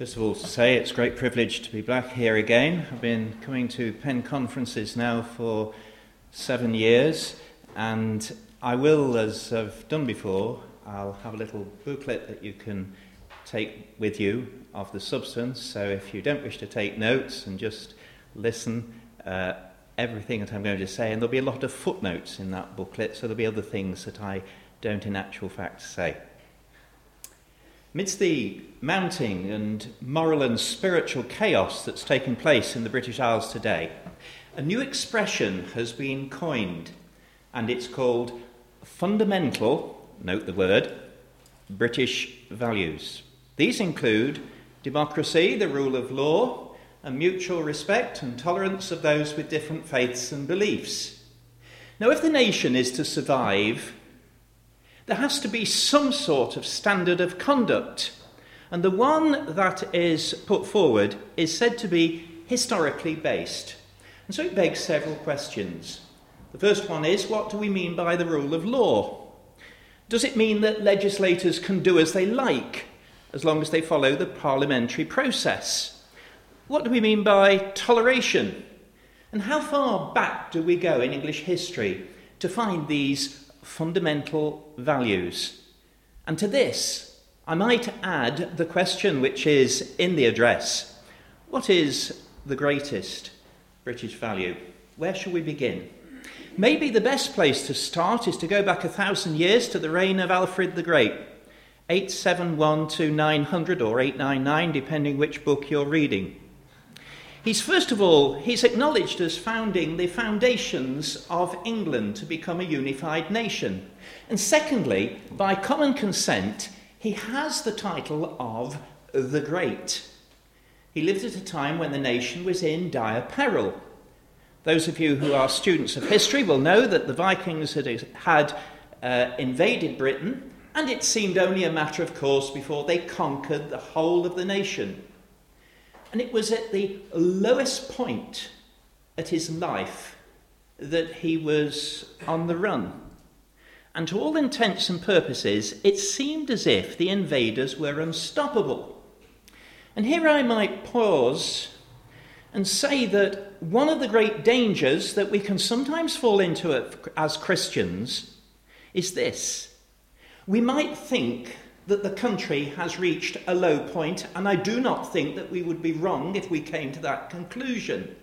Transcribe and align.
First 0.00 0.16
of 0.16 0.22
all, 0.22 0.34
to 0.34 0.46
say 0.46 0.76
it's 0.76 0.92
a 0.92 0.94
great 0.94 1.18
privilege 1.18 1.60
to 1.60 1.70
be 1.70 1.82
back 1.82 2.12
here 2.12 2.36
again. 2.36 2.86
I've 2.90 3.02
been 3.02 3.34
coming 3.42 3.68
to 3.68 3.92
Penn 3.92 4.22
conferences 4.22 4.96
now 4.96 5.20
for 5.20 5.74
seven 6.30 6.72
years, 6.72 7.38
and 7.76 8.34
I 8.62 8.76
will, 8.76 9.18
as 9.18 9.52
I've 9.52 9.86
done 9.88 10.06
before, 10.06 10.62
I'll 10.86 11.18
have 11.22 11.34
a 11.34 11.36
little 11.36 11.66
booklet 11.84 12.28
that 12.28 12.42
you 12.42 12.54
can 12.54 12.94
take 13.44 13.94
with 13.98 14.18
you 14.18 14.50
of 14.72 14.90
the 14.90 15.00
substance. 15.00 15.60
So 15.60 15.84
if 15.90 16.14
you 16.14 16.22
don't 16.22 16.42
wish 16.42 16.56
to 16.60 16.66
take 16.66 16.96
notes 16.96 17.46
and 17.46 17.58
just 17.58 17.92
listen, 18.34 19.02
uh, 19.26 19.52
everything 19.98 20.40
that 20.40 20.54
I'm 20.54 20.62
going 20.62 20.78
to 20.78 20.86
say, 20.86 21.12
and 21.12 21.20
there'll 21.20 21.30
be 21.30 21.36
a 21.36 21.42
lot 21.42 21.62
of 21.62 21.74
footnotes 21.74 22.40
in 22.40 22.52
that 22.52 22.74
booklet, 22.74 23.16
so 23.16 23.26
there'll 23.26 23.36
be 23.36 23.44
other 23.44 23.60
things 23.60 24.06
that 24.06 24.22
I 24.22 24.44
don't 24.80 25.04
in 25.04 25.14
actual 25.14 25.50
fact 25.50 25.82
say. 25.82 26.16
Amidst 27.92 28.20
the 28.20 28.60
mounting 28.80 29.50
and 29.50 29.88
moral 30.00 30.44
and 30.44 30.60
spiritual 30.60 31.24
chaos 31.24 31.84
that's 31.84 32.04
taking 32.04 32.36
place 32.36 32.76
in 32.76 32.84
the 32.84 32.90
British 32.90 33.18
Isles 33.18 33.52
today, 33.52 33.90
a 34.56 34.62
new 34.62 34.80
expression 34.80 35.64
has 35.74 35.92
been 35.92 36.30
coined, 36.30 36.92
and 37.52 37.68
it's 37.68 37.88
called 37.88 38.40
fundamental, 38.84 40.08
note 40.22 40.46
the 40.46 40.52
word, 40.52 40.92
British 41.68 42.32
values. 42.48 43.22
These 43.56 43.80
include 43.80 44.40
democracy, 44.84 45.56
the 45.56 45.68
rule 45.68 45.96
of 45.96 46.12
law, 46.12 46.76
and 47.02 47.18
mutual 47.18 47.64
respect 47.64 48.22
and 48.22 48.38
tolerance 48.38 48.92
of 48.92 49.02
those 49.02 49.36
with 49.36 49.50
different 49.50 49.84
faiths 49.84 50.30
and 50.30 50.46
beliefs. 50.46 51.24
Now, 51.98 52.10
if 52.10 52.22
the 52.22 52.30
nation 52.30 52.76
is 52.76 52.92
to 52.92 53.04
survive, 53.04 53.94
there 55.10 55.18
has 55.18 55.40
to 55.40 55.48
be 55.48 55.64
some 55.64 56.12
sort 56.12 56.56
of 56.56 56.64
standard 56.64 57.20
of 57.20 57.36
conduct. 57.36 58.12
And 58.70 58.84
the 58.84 58.92
one 58.92 59.56
that 59.56 59.92
is 59.92 60.34
put 60.46 60.64
forward 60.64 61.16
is 61.36 61.58
said 61.58 61.78
to 61.78 61.88
be 61.88 62.28
historically 62.46 63.16
based. 63.16 63.74
And 64.28 64.36
so 64.36 64.44
it 64.44 64.54
begs 64.54 64.78
several 64.78 65.16
questions. 65.16 66.02
The 66.52 66.60
first 66.60 66.88
one 66.88 67.04
is 67.04 67.26
what 67.26 67.50
do 67.50 67.58
we 67.58 67.68
mean 67.68 67.96
by 67.96 68.14
the 68.14 68.24
rule 68.24 68.54
of 68.54 68.64
law? 68.64 69.32
Does 70.08 70.22
it 70.22 70.36
mean 70.36 70.60
that 70.60 70.84
legislators 70.84 71.58
can 71.58 71.82
do 71.82 71.98
as 71.98 72.12
they 72.12 72.24
like 72.24 72.84
as 73.32 73.44
long 73.44 73.60
as 73.62 73.70
they 73.70 73.80
follow 73.80 74.14
the 74.14 74.26
parliamentary 74.26 75.04
process? 75.04 76.04
What 76.68 76.84
do 76.84 76.90
we 76.90 77.00
mean 77.00 77.24
by 77.24 77.58
toleration? 77.74 78.64
And 79.32 79.42
how 79.42 79.60
far 79.60 80.14
back 80.14 80.52
do 80.52 80.62
we 80.62 80.76
go 80.76 81.00
in 81.00 81.12
English 81.12 81.40
history 81.40 82.06
to 82.38 82.48
find 82.48 82.86
these 82.86 83.49
fundamental 83.62 84.72
values. 84.76 85.60
And 86.26 86.38
to 86.38 86.48
this, 86.48 87.20
I 87.46 87.54
might 87.54 87.92
add 88.02 88.56
the 88.56 88.64
question 88.64 89.20
which 89.20 89.46
is 89.46 89.94
in 89.98 90.16
the 90.16 90.26
address 90.26 90.98
What 91.48 91.68
is 91.68 92.22
the 92.46 92.56
greatest 92.56 93.30
British 93.84 94.14
value? 94.14 94.56
Where 94.96 95.14
shall 95.14 95.32
we 95.32 95.42
begin? 95.42 95.88
Maybe 96.56 96.90
the 96.90 97.00
best 97.00 97.34
place 97.34 97.66
to 97.66 97.74
start 97.74 98.28
is 98.28 98.36
to 98.38 98.46
go 98.46 98.62
back 98.62 98.84
a 98.84 98.88
thousand 98.88 99.36
years 99.36 99.68
to 99.70 99.78
the 99.78 99.90
reign 99.90 100.20
of 100.20 100.30
Alfred 100.30 100.74
the 100.74 100.82
Great, 100.82 101.12
871 101.88 102.88
to 102.88 103.10
900 103.10 103.82
or 103.82 104.00
899, 104.00 104.72
depending 104.72 105.16
which 105.16 105.44
book 105.44 105.70
you're 105.70 105.84
reading. 105.84 106.39
He's 107.42 107.62
first 107.62 107.90
of 107.90 108.02
all, 108.02 108.34
he's 108.34 108.64
acknowledged 108.64 109.20
as 109.20 109.38
founding 109.38 109.96
the 109.96 110.06
foundations 110.06 111.26
of 111.30 111.56
England 111.64 112.16
to 112.16 112.26
become 112.26 112.60
a 112.60 112.64
unified 112.64 113.30
nation. 113.30 113.90
And 114.28 114.38
secondly, 114.38 115.20
by 115.30 115.54
common 115.54 115.94
consent, 115.94 116.68
he 116.98 117.12
has 117.12 117.62
the 117.62 117.72
title 117.72 118.36
of 118.38 118.76
the 119.12 119.40
Great. 119.40 120.06
He 120.92 121.00
lived 121.02 121.24
at 121.24 121.34
a 121.34 121.44
time 121.44 121.78
when 121.78 121.92
the 121.92 121.98
nation 121.98 122.44
was 122.44 122.62
in 122.62 122.90
dire 122.90 123.22
peril. 123.22 123.80
Those 124.64 124.86
of 124.86 125.00
you 125.00 125.16
who 125.16 125.32
are 125.32 125.48
students 125.48 125.96
of 125.96 126.10
history 126.10 126.42
will 126.42 126.58
know 126.58 126.86
that 126.86 127.06
the 127.06 127.14
Vikings 127.14 127.72
had, 127.72 127.86
had 128.12 128.54
uh, 129.02 129.30
invaded 129.38 129.96
Britain, 129.96 130.50
and 130.74 130.90
it 130.90 131.02
seemed 131.02 131.38
only 131.38 131.64
a 131.64 131.72
matter 131.72 132.02
of 132.02 132.14
course 132.14 132.50
before 132.50 132.84
they 132.84 132.98
conquered 132.98 133.70
the 133.70 133.78
whole 133.78 134.26
of 134.26 134.36
the 134.36 134.44
nation. 134.44 135.02
And 136.12 136.20
it 136.20 136.32
was 136.32 136.50
at 136.50 136.72
the 136.72 136.98
lowest 137.14 137.90
point 137.90 138.50
at 139.16 139.28
his 139.28 139.50
life 139.50 140.16
that 140.78 141.16
he 141.16 141.36
was 141.36 142.14
on 142.26 142.46
the 142.46 142.56
run. 142.56 143.00
And 143.94 144.06
to 144.08 144.18
all 144.18 144.36
intents 144.36 144.88
and 144.88 145.02
purposes, 145.02 145.74
it 145.84 145.98
seemed 145.98 146.50
as 146.50 146.66
if 146.66 146.96
the 146.96 147.08
invaders 147.08 147.76
were 147.76 148.00
unstoppable. 148.00 149.02
And 149.96 150.06
here 150.06 150.28
I 150.28 150.42
might 150.42 150.84
pause 150.84 151.68
and 152.52 152.66
say 152.66 153.06
that 153.06 153.62
one 153.62 153.88
of 153.88 154.00
the 154.00 154.08
great 154.08 154.44
dangers 154.44 155.14
that 155.14 155.30
we 155.30 155.38
can 155.38 155.58
sometimes 155.58 156.16
fall 156.16 156.40
into 156.40 156.84
as 157.16 157.36
Christians 157.36 158.36
is 158.94 159.14
this. 159.14 159.74
We 160.46 160.60
might 160.60 160.96
think 160.96 161.56
that 161.90 162.04
the 162.04 162.10
country 162.10 162.66
has 162.76 163.00
reached 163.00 163.36
a 163.48 163.54
low 163.54 163.80
point, 163.80 164.24
and 164.36 164.48
I 164.48 164.54
do 164.54 164.80
not 164.80 165.12
think 165.12 165.34
that 165.34 165.50
we 165.50 165.60
would 165.60 165.82
be 165.82 165.92
wrong 165.92 166.36
if 166.36 166.48
we 166.48 166.60
came 166.60 166.92
to 166.92 167.00
that 167.00 167.30
conclusion. 167.30 168.14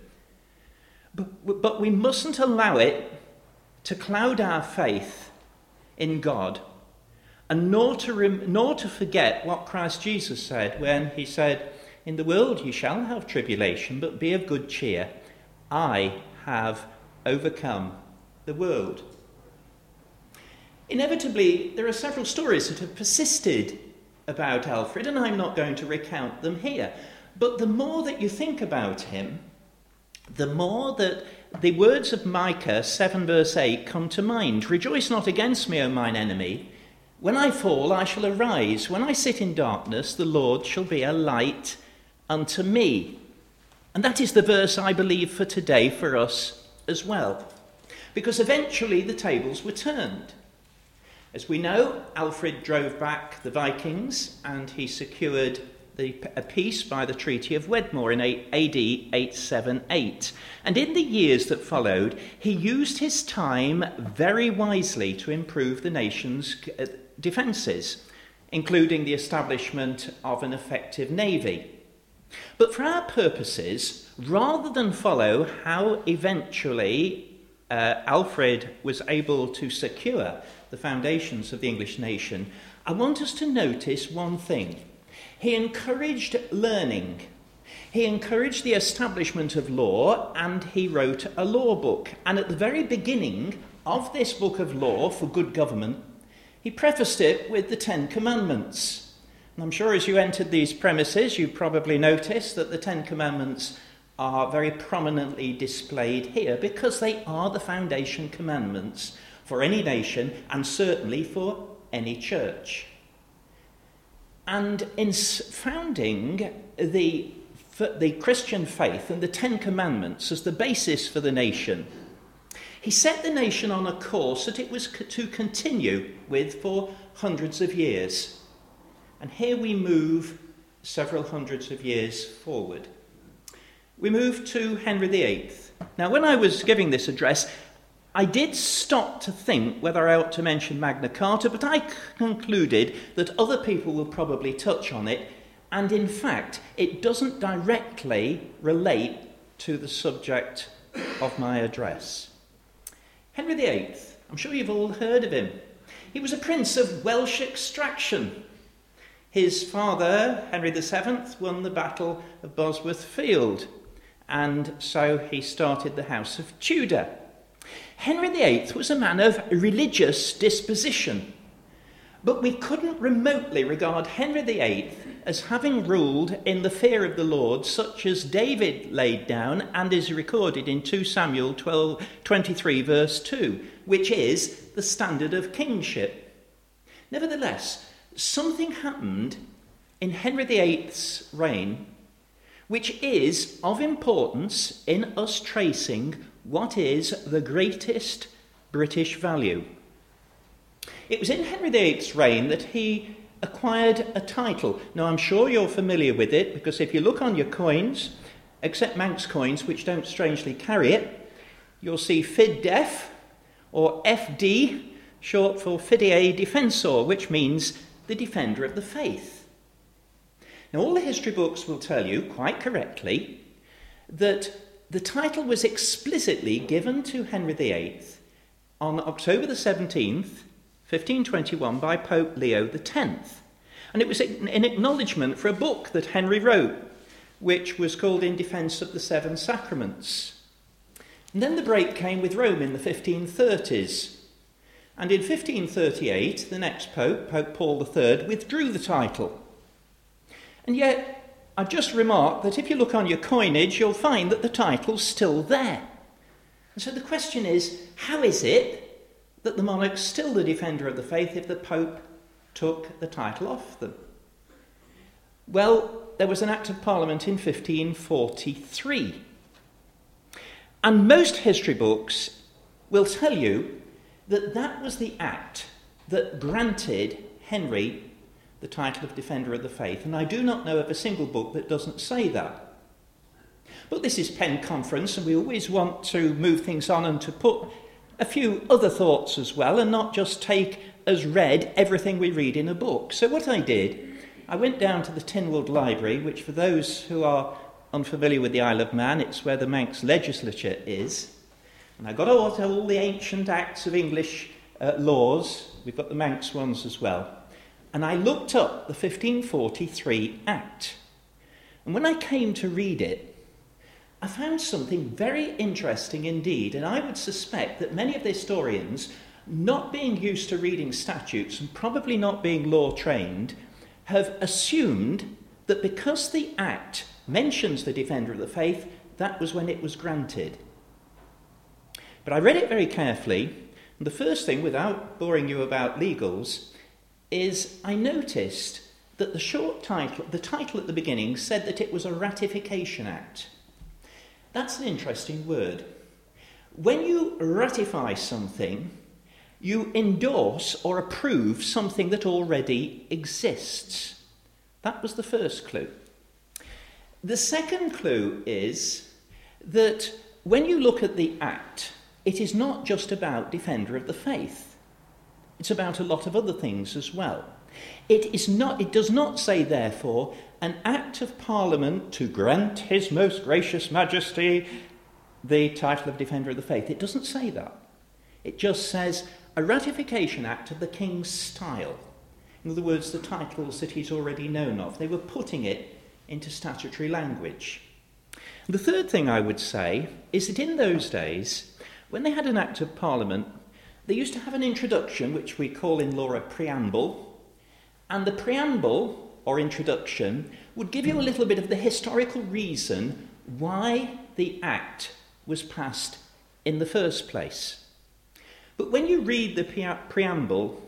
But, 1.13 1.61
but 1.61 1.81
we 1.81 1.89
mustn't 1.89 2.39
allow 2.39 2.77
it 2.77 3.11
to 3.83 3.93
cloud 3.93 4.39
our 4.39 4.63
faith 4.63 5.31
in 5.97 6.21
God, 6.21 6.61
and 7.49 7.69
nor 7.69 7.97
to, 7.97 8.13
rem- 8.13 8.53
nor 8.53 8.73
to 8.75 8.87
forget 8.87 9.45
what 9.45 9.65
Christ 9.65 10.01
Jesus 10.01 10.41
said 10.41 10.79
when 10.79 11.11
he 11.11 11.25
said, 11.25 11.69
In 12.05 12.15
the 12.15 12.23
world 12.23 12.65
you 12.65 12.71
shall 12.71 13.03
have 13.03 13.27
tribulation, 13.27 13.99
but 13.99 14.17
be 14.17 14.31
of 14.31 14.47
good 14.47 14.69
cheer. 14.69 15.09
I 15.69 16.21
have 16.45 16.85
overcome 17.25 17.97
the 18.45 18.53
world. 18.53 19.03
Inevitably, 20.89 21.73
there 21.75 21.87
are 21.87 21.93
several 21.93 22.25
stories 22.25 22.69
that 22.69 22.79
have 22.79 22.95
persisted 22.95 23.77
about 24.27 24.67
Alfred, 24.67 25.07
and 25.07 25.19
I'm 25.19 25.37
not 25.37 25.55
going 25.55 25.75
to 25.75 25.85
recount 25.85 26.41
them 26.41 26.59
here. 26.59 26.93
But 27.37 27.57
the 27.57 27.67
more 27.67 28.03
that 28.03 28.21
you 28.21 28.29
think 28.29 28.61
about 28.61 29.01
him, 29.01 29.39
the 30.33 30.47
more 30.47 30.95
that 30.95 31.25
the 31.61 31.71
words 31.71 32.13
of 32.13 32.25
Micah 32.25 32.83
7, 32.83 33.25
verse 33.25 33.55
8 33.55 33.85
come 33.85 34.09
to 34.09 34.21
mind 34.21 34.69
Rejoice 34.69 35.09
not 35.09 35.27
against 35.27 35.69
me, 35.69 35.81
O 35.81 35.89
mine 35.89 36.15
enemy. 36.15 36.69
When 37.19 37.35
I 37.35 37.51
fall, 37.51 37.91
I 37.91 38.03
shall 38.03 38.25
arise. 38.25 38.89
When 38.89 39.03
I 39.03 39.13
sit 39.13 39.41
in 39.41 39.55
darkness, 39.55 40.13
the 40.13 40.25
Lord 40.25 40.65
shall 40.65 40.83
be 40.83 41.03
a 41.03 41.13
light 41.13 41.77
unto 42.29 42.63
me. 42.63 43.19
And 43.95 44.03
that 44.03 44.21
is 44.21 44.33
the 44.33 44.41
verse 44.41 44.77
I 44.77 44.93
believe 44.93 45.31
for 45.31 45.45
today 45.45 45.89
for 45.89 46.15
us 46.15 46.67
as 46.87 47.03
well. 47.03 47.47
Because 48.13 48.39
eventually 48.39 49.01
the 49.01 49.13
tables 49.13 49.63
were 49.63 49.71
turned. 49.71 50.33
As 51.33 51.49
we 51.49 51.57
know, 51.57 52.03
Alfred 52.15 52.63
drove 52.63 52.99
back 52.99 53.43
the 53.43 53.51
Vikings 53.51 54.37
and 54.45 54.69
he 54.69 54.87
secured 54.87 55.59
the, 55.97 56.15
a 56.35 56.41
peace 56.41 56.83
by 56.83 57.05
the 57.05 57.13
Treaty 57.13 57.53
of 57.53 57.67
Wedmore 57.67 58.11
in 58.11 58.21
AD 58.21 58.47
878. 58.53 60.31
And 60.63 60.77
in 60.77 60.93
the 60.93 61.01
years 61.01 61.47
that 61.47 61.61
followed, 61.61 62.17
he 62.39 62.51
used 62.51 62.99
his 62.99 63.23
time 63.23 63.83
very 63.97 64.49
wisely 64.49 65.13
to 65.15 65.31
improve 65.31 65.81
the 65.81 65.89
nation's 65.89 66.55
uh, 66.79 66.85
defences, 67.19 68.05
including 68.51 69.03
the 69.03 69.13
establishment 69.13 70.13
of 70.23 70.43
an 70.43 70.53
effective 70.53 71.11
navy. 71.11 71.71
But 72.57 72.73
for 72.73 72.83
our 72.83 73.03
purposes, 73.03 74.09
rather 74.17 74.69
than 74.69 74.93
follow 74.93 75.45
how 75.63 76.03
eventually 76.07 77.37
uh, 77.69 77.95
Alfred 78.05 78.69
was 78.83 79.01
able 79.07 79.49
to 79.49 79.69
secure 79.69 80.41
the 80.69 80.77
foundations 80.77 81.53
of 81.53 81.61
the 81.61 81.69
English 81.69 81.99
nation, 81.99 82.51
I 82.85 82.91
want 82.91 83.21
us 83.21 83.33
to 83.35 83.51
notice 83.51 84.11
one 84.11 84.37
thing. 84.37 84.77
He 85.39 85.55
encouraged 85.55 86.35
learning. 86.51 87.21
He 87.91 88.05
encouraged 88.05 88.63
the 88.63 88.73
establishment 88.73 89.55
of 89.55 89.69
law 89.69 90.33
and 90.33 90.63
he 90.63 90.87
wrote 90.87 91.25
a 91.35 91.45
law 91.45 91.75
book. 91.75 92.11
And 92.25 92.37
at 92.37 92.49
the 92.49 92.55
very 92.55 92.83
beginning 92.83 93.61
of 93.85 94.11
this 94.13 94.33
book 94.33 94.59
of 94.59 94.75
law 94.75 95.09
for 95.09 95.27
good 95.27 95.53
government, 95.53 96.03
he 96.61 96.71
prefaced 96.71 97.21
it 97.21 97.49
with 97.49 97.69
the 97.69 97.75
Ten 97.75 98.07
Commandments. 98.07 99.13
And 99.55 99.63
I'm 99.63 99.71
sure 99.71 99.93
as 99.93 100.07
you 100.07 100.17
entered 100.17 100.51
these 100.51 100.73
premises, 100.73 101.39
you 101.39 101.47
probably 101.47 101.97
noticed 101.97 102.55
that 102.55 102.69
the 102.69 102.77
Ten 102.77 103.03
Commandments 103.03 103.79
are 104.19 104.51
very 104.51 104.71
prominently 104.71 105.53
displayed 105.53 106.27
here 106.27 106.57
because 106.57 106.99
they 106.99 107.23
are 107.25 107.49
the 107.49 107.59
foundation 107.59 108.29
commandments 108.29 109.17
for 109.47 109.63
any 109.63 109.81
nation 109.81 110.43
and 110.49 110.67
certainly 110.67 111.23
for 111.23 111.67
any 111.91 112.15
church. 112.17 112.85
And 114.45 114.87
in 114.95 115.13
founding 115.13 116.53
the, 116.77 117.31
the 117.77 118.11
Christian 118.19 118.65
faith 118.65 119.09
and 119.09 119.21
the 119.21 119.27
Ten 119.27 119.57
Commandments 119.57 120.31
as 120.31 120.43
the 120.43 120.51
basis 120.51 121.07
for 121.07 121.19
the 121.21 121.31
nation, 121.31 121.87
he 122.81 122.91
set 122.91 123.23
the 123.23 123.33
nation 123.33 123.71
on 123.71 123.87
a 123.87 123.99
course 123.99 124.45
that 124.45 124.59
it 124.59 124.69
was 124.69 124.87
to 124.87 125.27
continue 125.27 126.13
with 126.29 126.61
for 126.61 126.93
hundreds 127.15 127.61
of 127.61 127.73
years. 127.73 128.39
And 129.19 129.31
here 129.31 129.57
we 129.57 129.73
move 129.73 130.39
several 130.83 131.23
hundreds 131.23 131.71
of 131.71 131.83
years 131.83 132.23
forward. 132.23 132.87
We 133.97 134.09
move 134.09 134.45
to 134.45 134.75
Henry 134.75 135.07
VIII. 135.07 135.51
Now, 135.97 136.09
when 136.09 136.23
I 136.23 136.35
was 136.35 136.63
giving 136.63 136.91
this 136.91 137.07
address, 137.07 137.51
I 138.17 138.25
did 138.25 138.55
stop 138.55 139.21
to 139.21 139.31
think 139.31 139.77
whether 139.79 140.09
I 140.09 140.15
ought 140.15 140.31
to 140.31 140.41
mention 140.41 140.79
Magna 140.79 141.07
Carta, 141.07 141.51
but 141.51 141.63
I 141.63 141.83
concluded 142.17 142.95
that 143.13 143.37
other 143.37 143.59
people 143.59 143.93
will 143.93 144.07
probably 144.07 144.53
touch 144.53 144.91
on 144.91 145.07
it, 145.07 145.29
and 145.71 145.91
in 145.91 146.07
fact, 146.07 146.59
it 146.77 147.03
doesn't 147.03 147.39
directly 147.39 148.49
relate 148.59 149.19
to 149.59 149.77
the 149.77 149.87
subject 149.87 150.67
of 151.21 151.37
my 151.37 151.59
address. 151.59 152.31
Henry 153.33 153.53
VIII, 153.53 153.95
I'm 154.31 154.37
sure 154.37 154.51
you've 154.51 154.71
all 154.71 154.87
heard 154.87 155.23
of 155.23 155.31
him. 155.31 155.51
He 156.11 156.19
was 156.19 156.33
a 156.33 156.37
prince 156.37 156.75
of 156.75 157.05
Welsh 157.05 157.39
extraction. 157.39 158.43
His 159.29 159.63
father, 159.63 160.43
Henry 160.49 160.71
VII, 160.71 161.19
won 161.39 161.61
the 161.61 161.69
Battle 161.69 162.23
of 162.41 162.55
Bosworth 162.55 163.05
Field, 163.05 163.67
and 164.27 164.73
so 164.79 165.19
he 165.19 165.39
started 165.39 165.95
the 165.95 166.05
House 166.05 166.39
of 166.39 166.59
Tudor. 166.59 167.09
Henry 167.97 168.29
VIII 168.29 168.71
was 168.73 168.91
a 168.91 168.95
man 168.95 169.19
of 169.19 169.41
religious 169.49 170.31
disposition, 170.31 171.33
but 172.23 172.43
we 172.43 172.53
couldn't 172.53 172.99
remotely 173.01 173.63
regard 173.63 174.05
Henry 174.05 174.43
VIII 174.43 174.91
as 175.25 175.41
having 175.41 175.85
ruled 175.85 176.37
in 176.45 176.61
the 176.61 176.69
fear 176.69 177.03
of 177.03 177.17
the 177.17 177.23
Lord, 177.23 177.65
such 177.65 178.05
as 178.05 178.23
David 178.23 178.93
laid 178.93 179.25
down 179.25 179.67
and 179.73 179.91
is 179.91 180.13
recorded 180.13 180.69
in 180.69 180.83
2 180.83 181.03
Samuel 181.03 181.55
12, 181.55 182.05
23, 182.23 182.81
verse 182.83 183.21
2, 183.21 183.65
which 183.85 184.11
is 184.11 184.67
the 184.75 184.83
standard 184.83 185.33
of 185.33 185.51
kingship. 185.51 186.35
Nevertheless, 187.09 187.91
something 188.15 188.71
happened 188.71 189.37
in 189.99 190.11
Henry 190.11 190.45
VIII's 190.45 191.29
reign 191.33 191.87
which 192.67 193.01
is 193.01 193.59
of 193.63 193.79
importance 193.79 194.83
in 194.87 195.13
us 195.17 195.39
tracing 195.39 196.25
what 196.47 196.77
is 196.77 197.25
the 197.25 197.41
greatest 197.41 198.29
British 198.71 199.17
value. 199.17 199.65
It 201.09 201.19
was 201.19 201.29
in 201.29 201.43
Henry 201.43 201.69
VIII's 201.69 202.15
reign 202.15 202.47
that 202.47 202.61
he 202.63 203.17
acquired 203.41 204.07
a 204.15 204.21
title. 204.21 204.79
Now, 204.95 205.05
I'm 205.05 205.17
sure 205.17 205.49
you're 205.49 205.67
familiar 205.67 206.13
with 206.13 206.33
it 206.33 206.53
because 206.53 206.79
if 206.79 206.93
you 206.93 207.01
look 207.01 207.21
on 207.21 207.35
your 207.35 207.47
coins, 207.47 208.15
except 208.61 208.95
Manx 208.95 209.25
coins, 209.25 209.65
which 209.65 209.83
don't 209.83 210.05
strangely 210.05 210.53
carry 210.53 210.93
it, 210.93 211.29
you'll 211.81 211.97
see 211.97 212.21
Fid 212.21 212.61
Def 212.61 213.11
or 213.73 214.01
FD, 214.03 214.93
short 215.19 215.61
for 215.61 215.77
Fidei 215.77 216.35
Defensor, 216.35 217.05
which 217.05 217.29
means 217.29 217.77
the 218.07 218.15
defender 218.15 218.63
of 218.63 218.75
the 218.75 218.81
faith. 218.81 219.49
Now, 220.71 220.79
all 220.79 220.93
the 220.93 221.01
history 221.01 221.33
books 221.33 221.67
will 221.67 221.79
tell 221.79 222.05
you, 222.05 222.21
quite 222.21 222.61
correctly, 222.61 223.41
that 224.09 224.51
the 224.89 224.99
title 224.99 225.43
was 225.43 225.63
explicitly 225.63 226.59
given 226.59 227.03
to 227.03 227.23
Henry 227.23 227.53
VIII 227.53 228.01
on 228.79 228.99
October 229.01 229.45
the 229.45 229.53
17th, 229.53 230.43
1521, 230.89 231.79
by 231.79 231.97
Pope 231.97 232.37
Leo 232.37 232.69
X. 232.69 233.41
And 233.93 234.01
it 234.01 234.07
was 234.07 234.21
an 234.21 234.63
acknowledgement 234.63 235.37
for 235.37 235.49
a 235.49 235.53
book 235.53 235.89
that 235.89 236.07
Henry 236.07 236.39
wrote, 236.39 236.75
which 237.39 237.77
was 237.77 237.95
called 237.95 238.23
In 238.23 238.37
Defence 238.37 238.81
of 238.81 238.93
the 238.93 238.99
Seven 238.99 239.35
Sacraments. 239.35 240.41
And 241.33 241.43
then 241.43 241.55
the 241.55 241.61
break 241.61 241.95
came 241.95 242.21
with 242.21 242.35
Rome 242.35 242.61
in 242.61 242.73
the 242.73 242.79
1530s. 242.79 244.15
And 244.97 245.11
in 245.11 245.19
1538, 245.19 246.47
the 246.49 246.59
next 246.59 246.93
pope, 246.93 247.29
Pope 247.29 247.53
Paul 247.53 247.83
III, 247.83 248.25
withdrew 248.25 248.71
the 248.71 248.79
title. 248.79 249.43
And 250.65 250.75
yet, 250.75 251.26
I've 251.57 251.69
just 251.69 251.95
remarked 251.95 252.43
that 252.43 252.59
if 252.59 252.69
you 252.69 252.75
look 252.75 252.93
on 252.93 253.07
your 253.07 253.17
coinage, 253.17 253.79
you'll 253.79 253.93
find 253.93 254.31
that 254.31 254.43
the 254.43 254.49
title's 254.49 255.01
still 255.01 255.41
there. 255.41 255.81
And 256.75 256.83
so 256.83 256.91
the 256.91 257.01
question 257.01 257.47
is 257.47 257.81
how 257.95 258.21
is 258.21 258.43
it 258.43 258.83
that 259.41 259.57
the 259.57 259.63
monarch's 259.63 260.01
still 260.01 260.35
the 260.35 260.43
defender 260.43 260.87
of 260.87 260.95
the 260.95 261.01
faith 261.01 261.35
if 261.35 261.47
the 261.47 261.55
Pope 261.55 261.99
took 262.53 262.99
the 262.99 263.07
title 263.07 263.47
off 263.47 263.79
them? 263.79 263.95
Well, 265.47 266.03
there 266.19 266.27
was 266.27 266.43
an 266.43 266.49
Act 266.49 266.69
of 266.69 266.83
Parliament 266.83 267.27
in 267.27 267.33
1543. 267.33 269.23
And 270.83 271.07
most 271.07 271.37
history 271.37 271.73
books 271.73 272.43
will 272.91 273.05
tell 273.05 273.35
you 273.35 273.81
that 274.27 274.53
that 274.53 274.81
was 274.83 274.97
the 274.97 275.15
act 275.19 275.65
that 276.07 276.39
granted 276.39 277.23
Henry 277.45 278.06
the 278.59 278.67
title 278.67 279.03
of 279.03 279.15
Defender 279.15 279.53
of 279.53 279.61
the 279.61 279.69
Faith, 279.69 280.03
and 280.03 280.15
I 280.15 280.23
do 280.23 280.41
not 280.41 280.65
know 280.65 280.79
of 280.79 280.89
a 280.89 280.95
single 280.95 281.27
book 281.27 281.53
that 281.53 281.69
doesn't 281.69 282.01
say 282.01 282.27
that. 282.29 282.73
But 283.89 284.01
this 284.01 284.17
is 284.17 284.31
Penn 284.31 284.63
Conference, 284.63 285.17
and 285.17 285.25
we 285.25 285.35
always 285.35 285.69
want 285.69 286.03
to 286.05 286.33
move 286.33 286.61
things 286.61 286.89
on 286.89 287.05
and 287.05 287.21
to 287.21 287.31
put 287.31 287.67
a 288.19 288.25
few 288.25 288.65
other 288.69 288.89
thoughts 288.89 289.37
as 289.37 289.55
well, 289.55 289.79
and 289.79 289.91
not 289.91 290.13
just 290.15 290.41
take 290.41 290.79
as 291.05 291.25
read 291.25 291.71
everything 291.75 292.17
we 292.17 292.31
read 292.31 292.57
in 292.57 292.67
a 292.67 292.73
book. 292.73 293.13
So, 293.13 293.27
what 293.27 293.47
I 293.47 293.59
did, 293.59 294.17
I 294.47 294.55
went 294.55 294.79
down 294.79 295.03
to 295.03 295.11
the 295.11 295.21
Tynwald 295.21 295.69
Library, 295.69 296.19
which, 296.19 296.41
for 296.41 296.51
those 296.51 297.03
who 297.03 297.23
are 297.23 297.55
unfamiliar 297.93 298.41
with 298.41 298.53
the 298.53 298.61
Isle 298.61 298.81
of 298.81 298.91
Man, 298.91 299.21
it's 299.21 299.45
where 299.45 299.57
the 299.57 299.67
Manx 299.67 300.03
legislature 300.03 300.77
is. 300.87 301.31
And 301.99 302.07
I 302.07 302.13
got 302.13 302.27
out 302.27 302.59
all 302.59 302.87
the 302.87 302.97
ancient 302.97 303.49
acts 303.49 303.85
of 303.85 303.95
English 303.95 304.49
uh, 304.81 304.93
laws. 304.97 305.75
We've 305.85 305.95
got 305.95 306.09
the 306.09 306.15
Manx 306.15 306.53
ones 306.53 306.85
as 306.85 306.99
well 306.99 307.36
and 307.93 308.05
I 308.05 308.15
looked 308.15 308.55
up 308.55 308.87
the 308.87 308.93
1543 308.93 310.41
Act. 310.45 310.95
And 311.85 311.93
when 311.93 312.05
I 312.05 312.13
came 312.15 312.53
to 312.55 312.69
read 312.69 313.01
it, 313.01 313.35
I 314.21 314.27
found 314.27 314.59
something 314.59 315.09
very 315.09 315.55
interesting 315.55 316.25
indeed, 316.25 316.73
and 316.73 316.85
I 316.85 316.99
would 316.99 317.17
suspect 317.17 317.79
that 317.79 317.93
many 317.93 318.15
of 318.15 318.23
the 318.23 318.29
historians, 318.29 319.13
not 319.45 319.93
being 319.93 320.17
used 320.17 320.49
to 320.49 320.57
reading 320.57 320.91
statutes 320.91 321.59
and 321.59 321.73
probably 321.73 322.17
not 322.17 322.43
being 322.43 322.69
law 322.69 322.91
trained, 322.91 323.53
have 324.05 324.35
assumed 324.41 325.37
that 325.67 325.81
because 325.81 326.31
the 326.31 326.53
Act 326.57 327.05
mentions 327.27 327.83
the 327.83 327.93
defender 327.93 328.31
of 328.31 328.39
the 328.39 328.47
faith, 328.47 328.91
that 329.17 329.39
was 329.39 329.53
when 329.53 329.69
it 329.69 329.81
was 329.81 329.95
granted. 329.95 330.57
But 332.23 332.33
I 332.33 332.39
read 332.39 332.55
it 332.55 332.69
very 332.69 332.87
carefully, 332.87 333.55
and 333.99 334.07
the 334.07 334.11
first 334.11 334.45
thing, 334.45 334.61
without 334.61 335.19
boring 335.19 335.47
you 335.47 335.61
about 335.61 335.99
legals, 335.99 336.73
is 337.31 337.79
I 337.83 337.95
noticed 337.95 338.81
that 339.17 339.33
the 339.33 339.39
short 339.39 339.83
title, 339.83 340.25
the 340.29 340.39
title 340.39 340.79
at 340.79 340.87
the 340.87 340.93
beginning 340.93 341.37
said 341.37 341.65
that 341.65 341.81
it 341.81 341.91
was 341.91 342.05
a 342.05 342.13
ratification 342.13 343.07
act. 343.07 343.49
That's 344.53 344.79
an 344.79 344.87
interesting 344.87 345.45
word. 345.45 345.85
When 346.75 347.03
you 347.03 347.35
ratify 347.39 348.13
something, 348.13 348.91
you 349.59 349.91
endorse 349.95 350.75
or 350.83 350.99
approve 350.99 351.63
something 351.63 352.09
that 352.11 352.25
already 352.25 353.07
exists. 353.09 354.21
That 354.83 355.01
was 355.01 355.15
the 355.15 355.23
first 355.23 355.67
clue. 355.67 355.89
The 357.23 357.37
second 357.37 357.91
clue 357.91 358.43
is 358.45 359.11
that 359.65 360.11
when 360.43 360.65
you 360.65 360.79
look 360.79 361.01
at 361.01 361.17
the 361.17 361.35
act, 361.41 361.91
it 362.23 362.39
is 362.39 362.53
not 362.53 362.85
just 362.85 363.11
about 363.11 363.51
defender 363.51 363.97
of 363.97 364.05
the 364.05 364.13
faith. 364.13 364.66
It's 365.59 365.71
about 365.71 365.99
a 365.99 366.03
lot 366.03 366.27
of 366.27 366.35
other 366.35 366.53
things 366.53 366.95
as 366.95 367.13
well. 367.13 367.45
It, 368.09 368.33
is 368.33 368.47
not, 368.47 368.81
it 368.81 368.91
does 368.91 369.09
not 369.09 369.39
say, 369.39 369.63
therefore, 369.63 370.35
an 370.61 370.75
act 370.83 371.21
of 371.21 371.37
Parliament 371.37 372.11
to 372.13 372.27
grant 372.27 372.79
His 372.79 373.11
Most 373.11 373.43
Gracious 373.43 373.91
Majesty 373.91 374.65
the 375.43 375.69
title 375.69 376.09
of 376.09 376.17
Defender 376.17 376.49
of 376.49 376.55
the 376.55 376.61
Faith. 376.61 376.89
It 376.89 376.99
doesn't 376.99 377.25
say 377.25 377.49
that. 377.51 377.75
It 378.43 378.57
just 378.57 378.89
says 378.89 379.27
a 379.55 379.63
ratification 379.63 380.45
act 380.45 380.71
of 380.71 380.79
the 380.79 380.87
King's 380.87 381.29
style. 381.29 381.97
In 382.63 382.71
other 382.71 382.81
words, 382.81 383.11
the 383.11 383.19
titles 383.19 383.79
that 383.79 383.91
he's 383.91 384.11
already 384.11 384.47
known 384.47 384.79
of. 384.79 384.97
They 384.97 385.07
were 385.07 385.17
putting 385.17 385.63
it 385.63 385.95
into 386.27 386.49
statutory 386.49 387.09
language. 387.09 387.81
The 388.67 388.77
third 388.77 389.09
thing 389.09 389.29
I 389.29 389.39
would 389.39 389.59
say 389.59 390.09
is 390.33 390.47
that 390.47 390.59
in 390.59 390.77
those 390.77 391.09
days, 391.09 391.77
when 392.09 392.23
they 392.23 392.31
had 392.31 392.45
an 392.45 392.57
Act 392.57 392.81
of 392.81 392.95
Parliament, 392.95 393.47
they 394.07 394.15
used 394.15 394.33
to 394.33 394.39
have 394.39 394.53
an 394.53 394.63
introduction, 394.63 395.33
which 395.33 395.57
we 395.57 395.69
call 395.69 395.99
in 395.99 396.15
law 396.15 396.33
a 396.33 396.41
preamble, 396.41 397.39
and 398.09 398.25
the 398.25 398.31
preamble 398.31 399.31
or 399.45 399.59
introduction 399.59 400.49
would 400.75 400.91
give 400.91 401.05
you 401.05 401.19
a 401.19 401.21
little 401.21 401.45
bit 401.45 401.59
of 401.59 401.69
the 401.69 401.75
historical 401.75 402.41
reason 402.41 403.27
why 403.59 404.19
the 404.35 404.59
Act 404.63 405.13
was 405.45 405.61
passed 405.61 406.17
in 406.63 406.79
the 406.79 406.85
first 406.85 407.27
place. 407.27 407.85
But 408.77 408.91
when 408.91 409.07
you 409.07 409.21
read 409.21 409.55
the 409.55 409.97
preamble, 410.09 410.83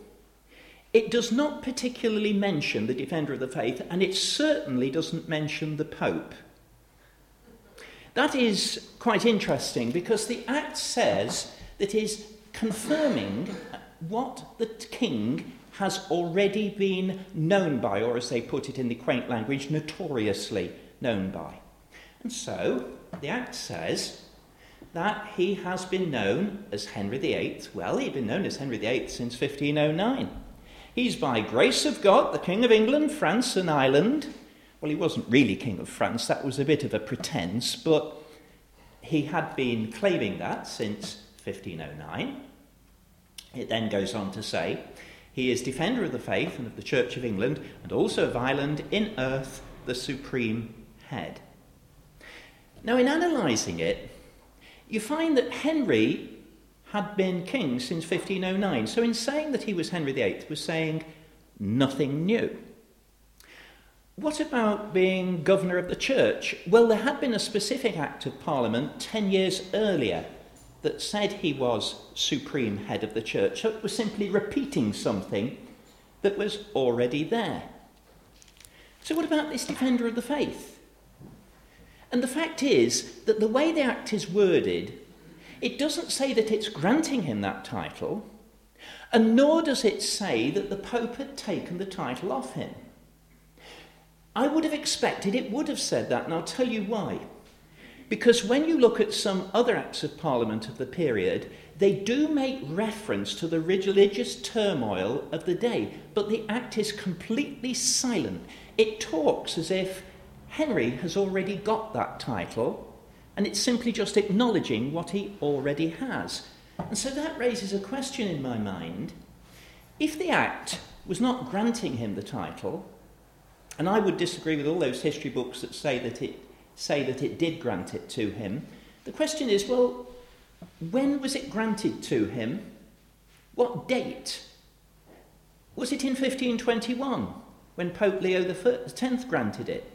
it 0.93 1.11
does 1.11 1.31
not 1.31 1.61
particularly 1.61 2.33
mention 2.33 2.87
the 2.87 2.93
defender 2.93 3.33
of 3.33 3.39
the 3.39 3.47
faith, 3.47 3.81
and 3.89 4.01
it 4.01 4.15
certainly 4.15 4.89
doesn't 4.89 5.29
mention 5.29 5.77
the 5.77 5.85
Pope. 5.85 6.33
That 8.13 8.35
is 8.35 8.89
quite 8.99 9.25
interesting 9.25 9.91
because 9.91 10.27
the 10.27 10.43
Act 10.47 10.77
says 10.77 11.51
that 11.77 11.95
confirming 12.59 13.55
what 14.09 14.45
the 14.57 14.65
king 14.65 15.53
has 15.71 16.05
already 16.11 16.67
been 16.69 17.23
known 17.33 17.79
by, 17.79 18.01
or 18.01 18.17
as 18.17 18.27
they 18.27 18.41
put 18.41 18.67
it 18.67 18.77
in 18.77 18.89
the 18.89 18.95
quaint 18.95 19.29
language, 19.29 19.69
notoriously 19.69 20.69
known 20.99 21.31
by. 21.31 21.57
And 22.21 22.29
so 22.29 22.89
the 23.21 23.29
Act 23.29 23.55
says 23.55 24.23
that 24.91 25.25
he 25.37 25.55
has 25.55 25.85
been 25.85 26.11
known 26.11 26.65
as 26.69 26.83
Henry 26.83 27.17
VIII. 27.17 27.61
Well, 27.73 27.97
he'd 27.97 28.13
been 28.13 28.27
known 28.27 28.43
as 28.43 28.57
Henry 28.57 28.77
VIII 28.77 29.07
since 29.07 29.39
1509. 29.39 30.29
He's 30.93 31.15
by 31.15 31.39
grace 31.39 31.85
of 31.85 32.01
God, 32.01 32.33
the 32.33 32.39
King 32.39 32.65
of 32.65 32.73
England, 32.73 33.13
France, 33.13 33.55
and 33.55 33.69
Ireland. 33.69 34.27
Well, 34.81 34.89
he 34.89 34.97
wasn't 34.97 35.29
really 35.29 35.55
King 35.55 35.79
of 35.79 35.87
France, 35.87 36.27
that 36.27 36.43
was 36.43 36.59
a 36.59 36.65
bit 36.65 36.83
of 36.83 36.93
a 36.93 36.99
pretense, 36.99 37.77
but 37.77 38.17
he 38.99 39.21
had 39.21 39.55
been 39.55 39.93
claiming 39.93 40.39
that 40.39 40.67
since 40.67 41.23
1509. 41.45 42.47
It 43.55 43.69
then 43.69 43.89
goes 43.89 44.13
on 44.13 44.31
to 44.31 44.43
say, 44.43 44.83
he 45.31 45.51
is 45.51 45.61
defender 45.61 46.03
of 46.03 46.11
the 46.11 46.19
faith 46.19 46.57
and 46.57 46.67
of 46.67 46.75
the 46.75 46.83
Church 46.83 47.15
of 47.15 47.23
England, 47.23 47.61
and 47.83 47.91
also 47.91 48.27
of 48.27 48.35
Ireland, 48.35 48.83
in 48.91 49.13
earth, 49.17 49.61
the 49.85 49.95
supreme 49.95 50.73
head. 51.07 51.39
Now, 52.83 52.97
in 52.97 53.07
analysing 53.07 53.79
it, 53.79 54.09
you 54.87 54.99
find 54.99 55.37
that 55.37 55.51
Henry 55.51 56.39
had 56.91 57.15
been 57.15 57.43
king 57.43 57.79
since 57.79 58.09
1509. 58.09 58.87
So, 58.87 59.03
in 59.03 59.13
saying 59.13 59.51
that 59.51 59.63
he 59.63 59.73
was 59.73 59.89
Henry 59.89 60.11
VIII, 60.11 60.45
was 60.49 60.63
saying 60.63 61.03
nothing 61.59 62.25
new. 62.25 62.57
What 64.15 64.39
about 64.39 64.93
being 64.93 65.43
governor 65.43 65.77
of 65.77 65.87
the 65.87 65.95
church? 65.95 66.55
Well, 66.67 66.87
there 66.87 66.97
had 66.97 67.21
been 67.21 67.33
a 67.33 67.39
specific 67.39 67.97
act 67.97 68.25
of 68.25 68.39
parliament 68.41 68.99
10 68.99 69.31
years 69.31 69.69
earlier 69.73 70.25
that 70.81 71.01
said 71.01 71.33
he 71.33 71.53
was 71.53 71.95
supreme 72.15 72.77
head 72.85 73.03
of 73.03 73.13
the 73.13 73.21
church. 73.21 73.61
So 73.61 73.69
it 73.69 73.83
was 73.83 73.95
simply 73.95 74.29
repeating 74.29 74.93
something 74.93 75.57
that 76.21 76.37
was 76.37 76.65
already 76.75 77.23
there. 77.23 77.63
So, 79.01 79.15
what 79.15 79.25
about 79.25 79.49
this 79.49 79.65
defender 79.65 80.07
of 80.07 80.15
the 80.15 80.21
faith? 80.21 80.79
And 82.11 82.23
the 82.23 82.27
fact 82.27 82.63
is 82.63 83.21
that 83.25 83.39
the 83.39 83.47
way 83.47 83.71
the 83.71 83.81
act 83.81 84.13
is 84.13 84.29
worded, 84.29 84.99
it 85.61 85.77
doesn't 85.77 86.11
say 86.11 86.33
that 86.33 86.51
it's 86.51 86.69
granting 86.69 87.23
him 87.23 87.41
that 87.41 87.65
title, 87.65 88.25
and 89.11 89.35
nor 89.35 89.61
does 89.61 89.85
it 89.85 90.01
say 90.01 90.49
that 90.51 90.69
the 90.69 90.75
Pope 90.75 91.17
had 91.17 91.37
taken 91.37 91.77
the 91.77 91.85
title 91.85 92.31
off 92.31 92.53
him. 92.53 92.73
I 94.35 94.47
would 94.47 94.63
have 94.63 94.73
expected 94.73 95.35
it 95.35 95.51
would 95.51 95.67
have 95.67 95.79
said 95.79 96.09
that, 96.09 96.25
and 96.25 96.33
I'll 96.33 96.43
tell 96.43 96.67
you 96.67 96.83
why. 96.83 97.19
Because 98.09 98.43
when 98.43 98.67
you 98.67 98.79
look 98.79 98.99
at 98.99 99.13
some 99.13 99.49
other 99.53 99.75
acts 99.75 100.03
of 100.03 100.17
parliament 100.17 100.67
of 100.67 100.79
the 100.79 100.87
period, 100.87 101.49
they 101.77 101.93
do 101.93 102.27
make 102.27 102.59
reference 102.65 103.35
to 103.35 103.47
the 103.47 103.61
religious 103.61 104.41
turmoil 104.41 105.27
of 105.31 105.45
the 105.45 105.53
day, 105.53 105.93
but 106.15 106.27
the 106.27 106.43
act 106.49 106.77
is 106.77 106.91
completely 106.91 107.73
silent. 107.73 108.43
It 108.77 108.99
talks 108.99 109.57
as 109.57 109.69
if 109.69 110.03
Henry 110.49 110.89
has 110.89 111.15
already 111.15 111.55
got 111.55 111.93
that 111.93 112.19
title, 112.19 112.97
and 113.37 113.45
it's 113.45 113.59
simply 113.59 113.91
just 113.91 114.17
acknowledging 114.17 114.91
what 114.91 115.11
he 115.11 115.37
already 115.41 115.89
has. 115.89 116.47
And 116.79 116.97
so 116.97 117.11
that 117.11 117.37
raises 117.37 117.73
a 117.73 117.79
question 117.79 118.27
in 118.27 118.41
my 118.41 118.57
mind. 118.57 119.13
If 119.99 120.17
the 120.17 120.29
Act 120.29 120.79
was 121.05 121.21
not 121.21 121.51
granting 121.51 121.97
him 121.97 122.15
the 122.15 122.23
title, 122.23 122.89
and 123.77 123.87
I 123.87 123.99
would 123.99 124.17
disagree 124.17 124.55
with 124.55 124.67
all 124.67 124.79
those 124.79 125.03
history 125.03 125.29
books 125.29 125.61
that 125.61 125.75
say 125.75 125.99
that 125.99 126.21
it, 126.21 126.39
say 126.79 127.03
that 127.03 127.21
it 127.21 127.37
did 127.37 127.59
grant 127.59 127.93
it 127.93 128.07
to 128.09 128.29
him, 128.29 128.65
the 129.03 129.11
question 129.11 129.49
is 129.49 129.67
well, 129.67 130.07
when 130.91 131.19
was 131.19 131.35
it 131.35 131.49
granted 131.49 132.01
to 132.03 132.25
him? 132.25 132.61
What 133.55 133.87
date? 133.87 134.45
Was 135.75 135.91
it 135.91 136.03
in 136.03 136.09
1521 136.09 137.33
when 137.75 137.91
Pope 137.91 138.21
Leo 138.21 138.43
X 138.49 139.23
granted 139.25 139.69
it? 139.69 139.91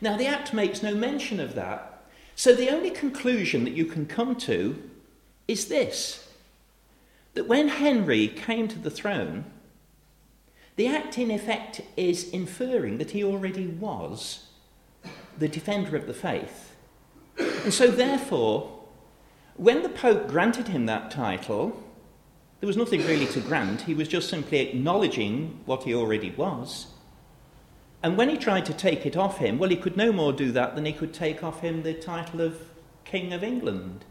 Now, 0.00 0.16
the 0.16 0.26
Act 0.26 0.52
makes 0.52 0.82
no 0.82 0.94
mention 0.94 1.40
of 1.40 1.54
that. 1.54 2.04
So 2.34 2.54
the 2.54 2.68
only 2.68 2.90
conclusion 2.90 3.64
that 3.64 3.72
you 3.72 3.86
can 3.86 4.04
come 4.04 4.36
to 4.36 4.82
is 5.48 5.68
this 5.68 6.28
that 7.32 7.48
when 7.48 7.68
Henry 7.68 8.28
came 8.28 8.66
to 8.66 8.78
the 8.78 8.90
throne, 8.90 9.44
the 10.76 10.86
Act 10.86 11.18
in 11.18 11.30
effect 11.30 11.82
is 11.96 12.30
inferring 12.30 12.98
that 12.98 13.10
he 13.10 13.22
already 13.22 13.66
was 13.66 14.45
the 15.38 15.48
defender 15.48 15.96
of 15.96 16.06
the 16.06 16.14
faith. 16.14 16.76
And 17.38 17.72
so, 17.72 17.88
therefore, 17.90 18.80
when 19.56 19.82
the 19.82 19.88
Pope 19.88 20.28
granted 20.28 20.68
him 20.68 20.86
that 20.86 21.10
title, 21.10 21.82
there 22.60 22.66
was 22.66 22.76
nothing 22.76 23.06
really 23.06 23.26
to 23.26 23.40
grant. 23.40 23.82
He 23.82 23.94
was 23.94 24.08
just 24.08 24.30
simply 24.30 24.58
acknowledging 24.58 25.60
what 25.66 25.82
he 25.82 25.94
already 25.94 26.30
was. 26.30 26.86
And 28.02 28.16
when 28.16 28.28
he 28.28 28.36
tried 28.36 28.66
to 28.66 28.74
take 28.74 29.04
it 29.04 29.16
off 29.16 29.38
him, 29.38 29.58
well, 29.58 29.70
he 29.70 29.76
could 29.76 29.96
no 29.96 30.12
more 30.12 30.32
do 30.32 30.52
that 30.52 30.74
than 30.74 30.84
he 30.84 30.92
could 30.92 31.12
take 31.12 31.42
off 31.42 31.60
him 31.60 31.82
the 31.82 31.94
title 31.94 32.40
of 32.40 32.60
King 33.04 33.32
of 33.32 33.42
England. 33.42 34.04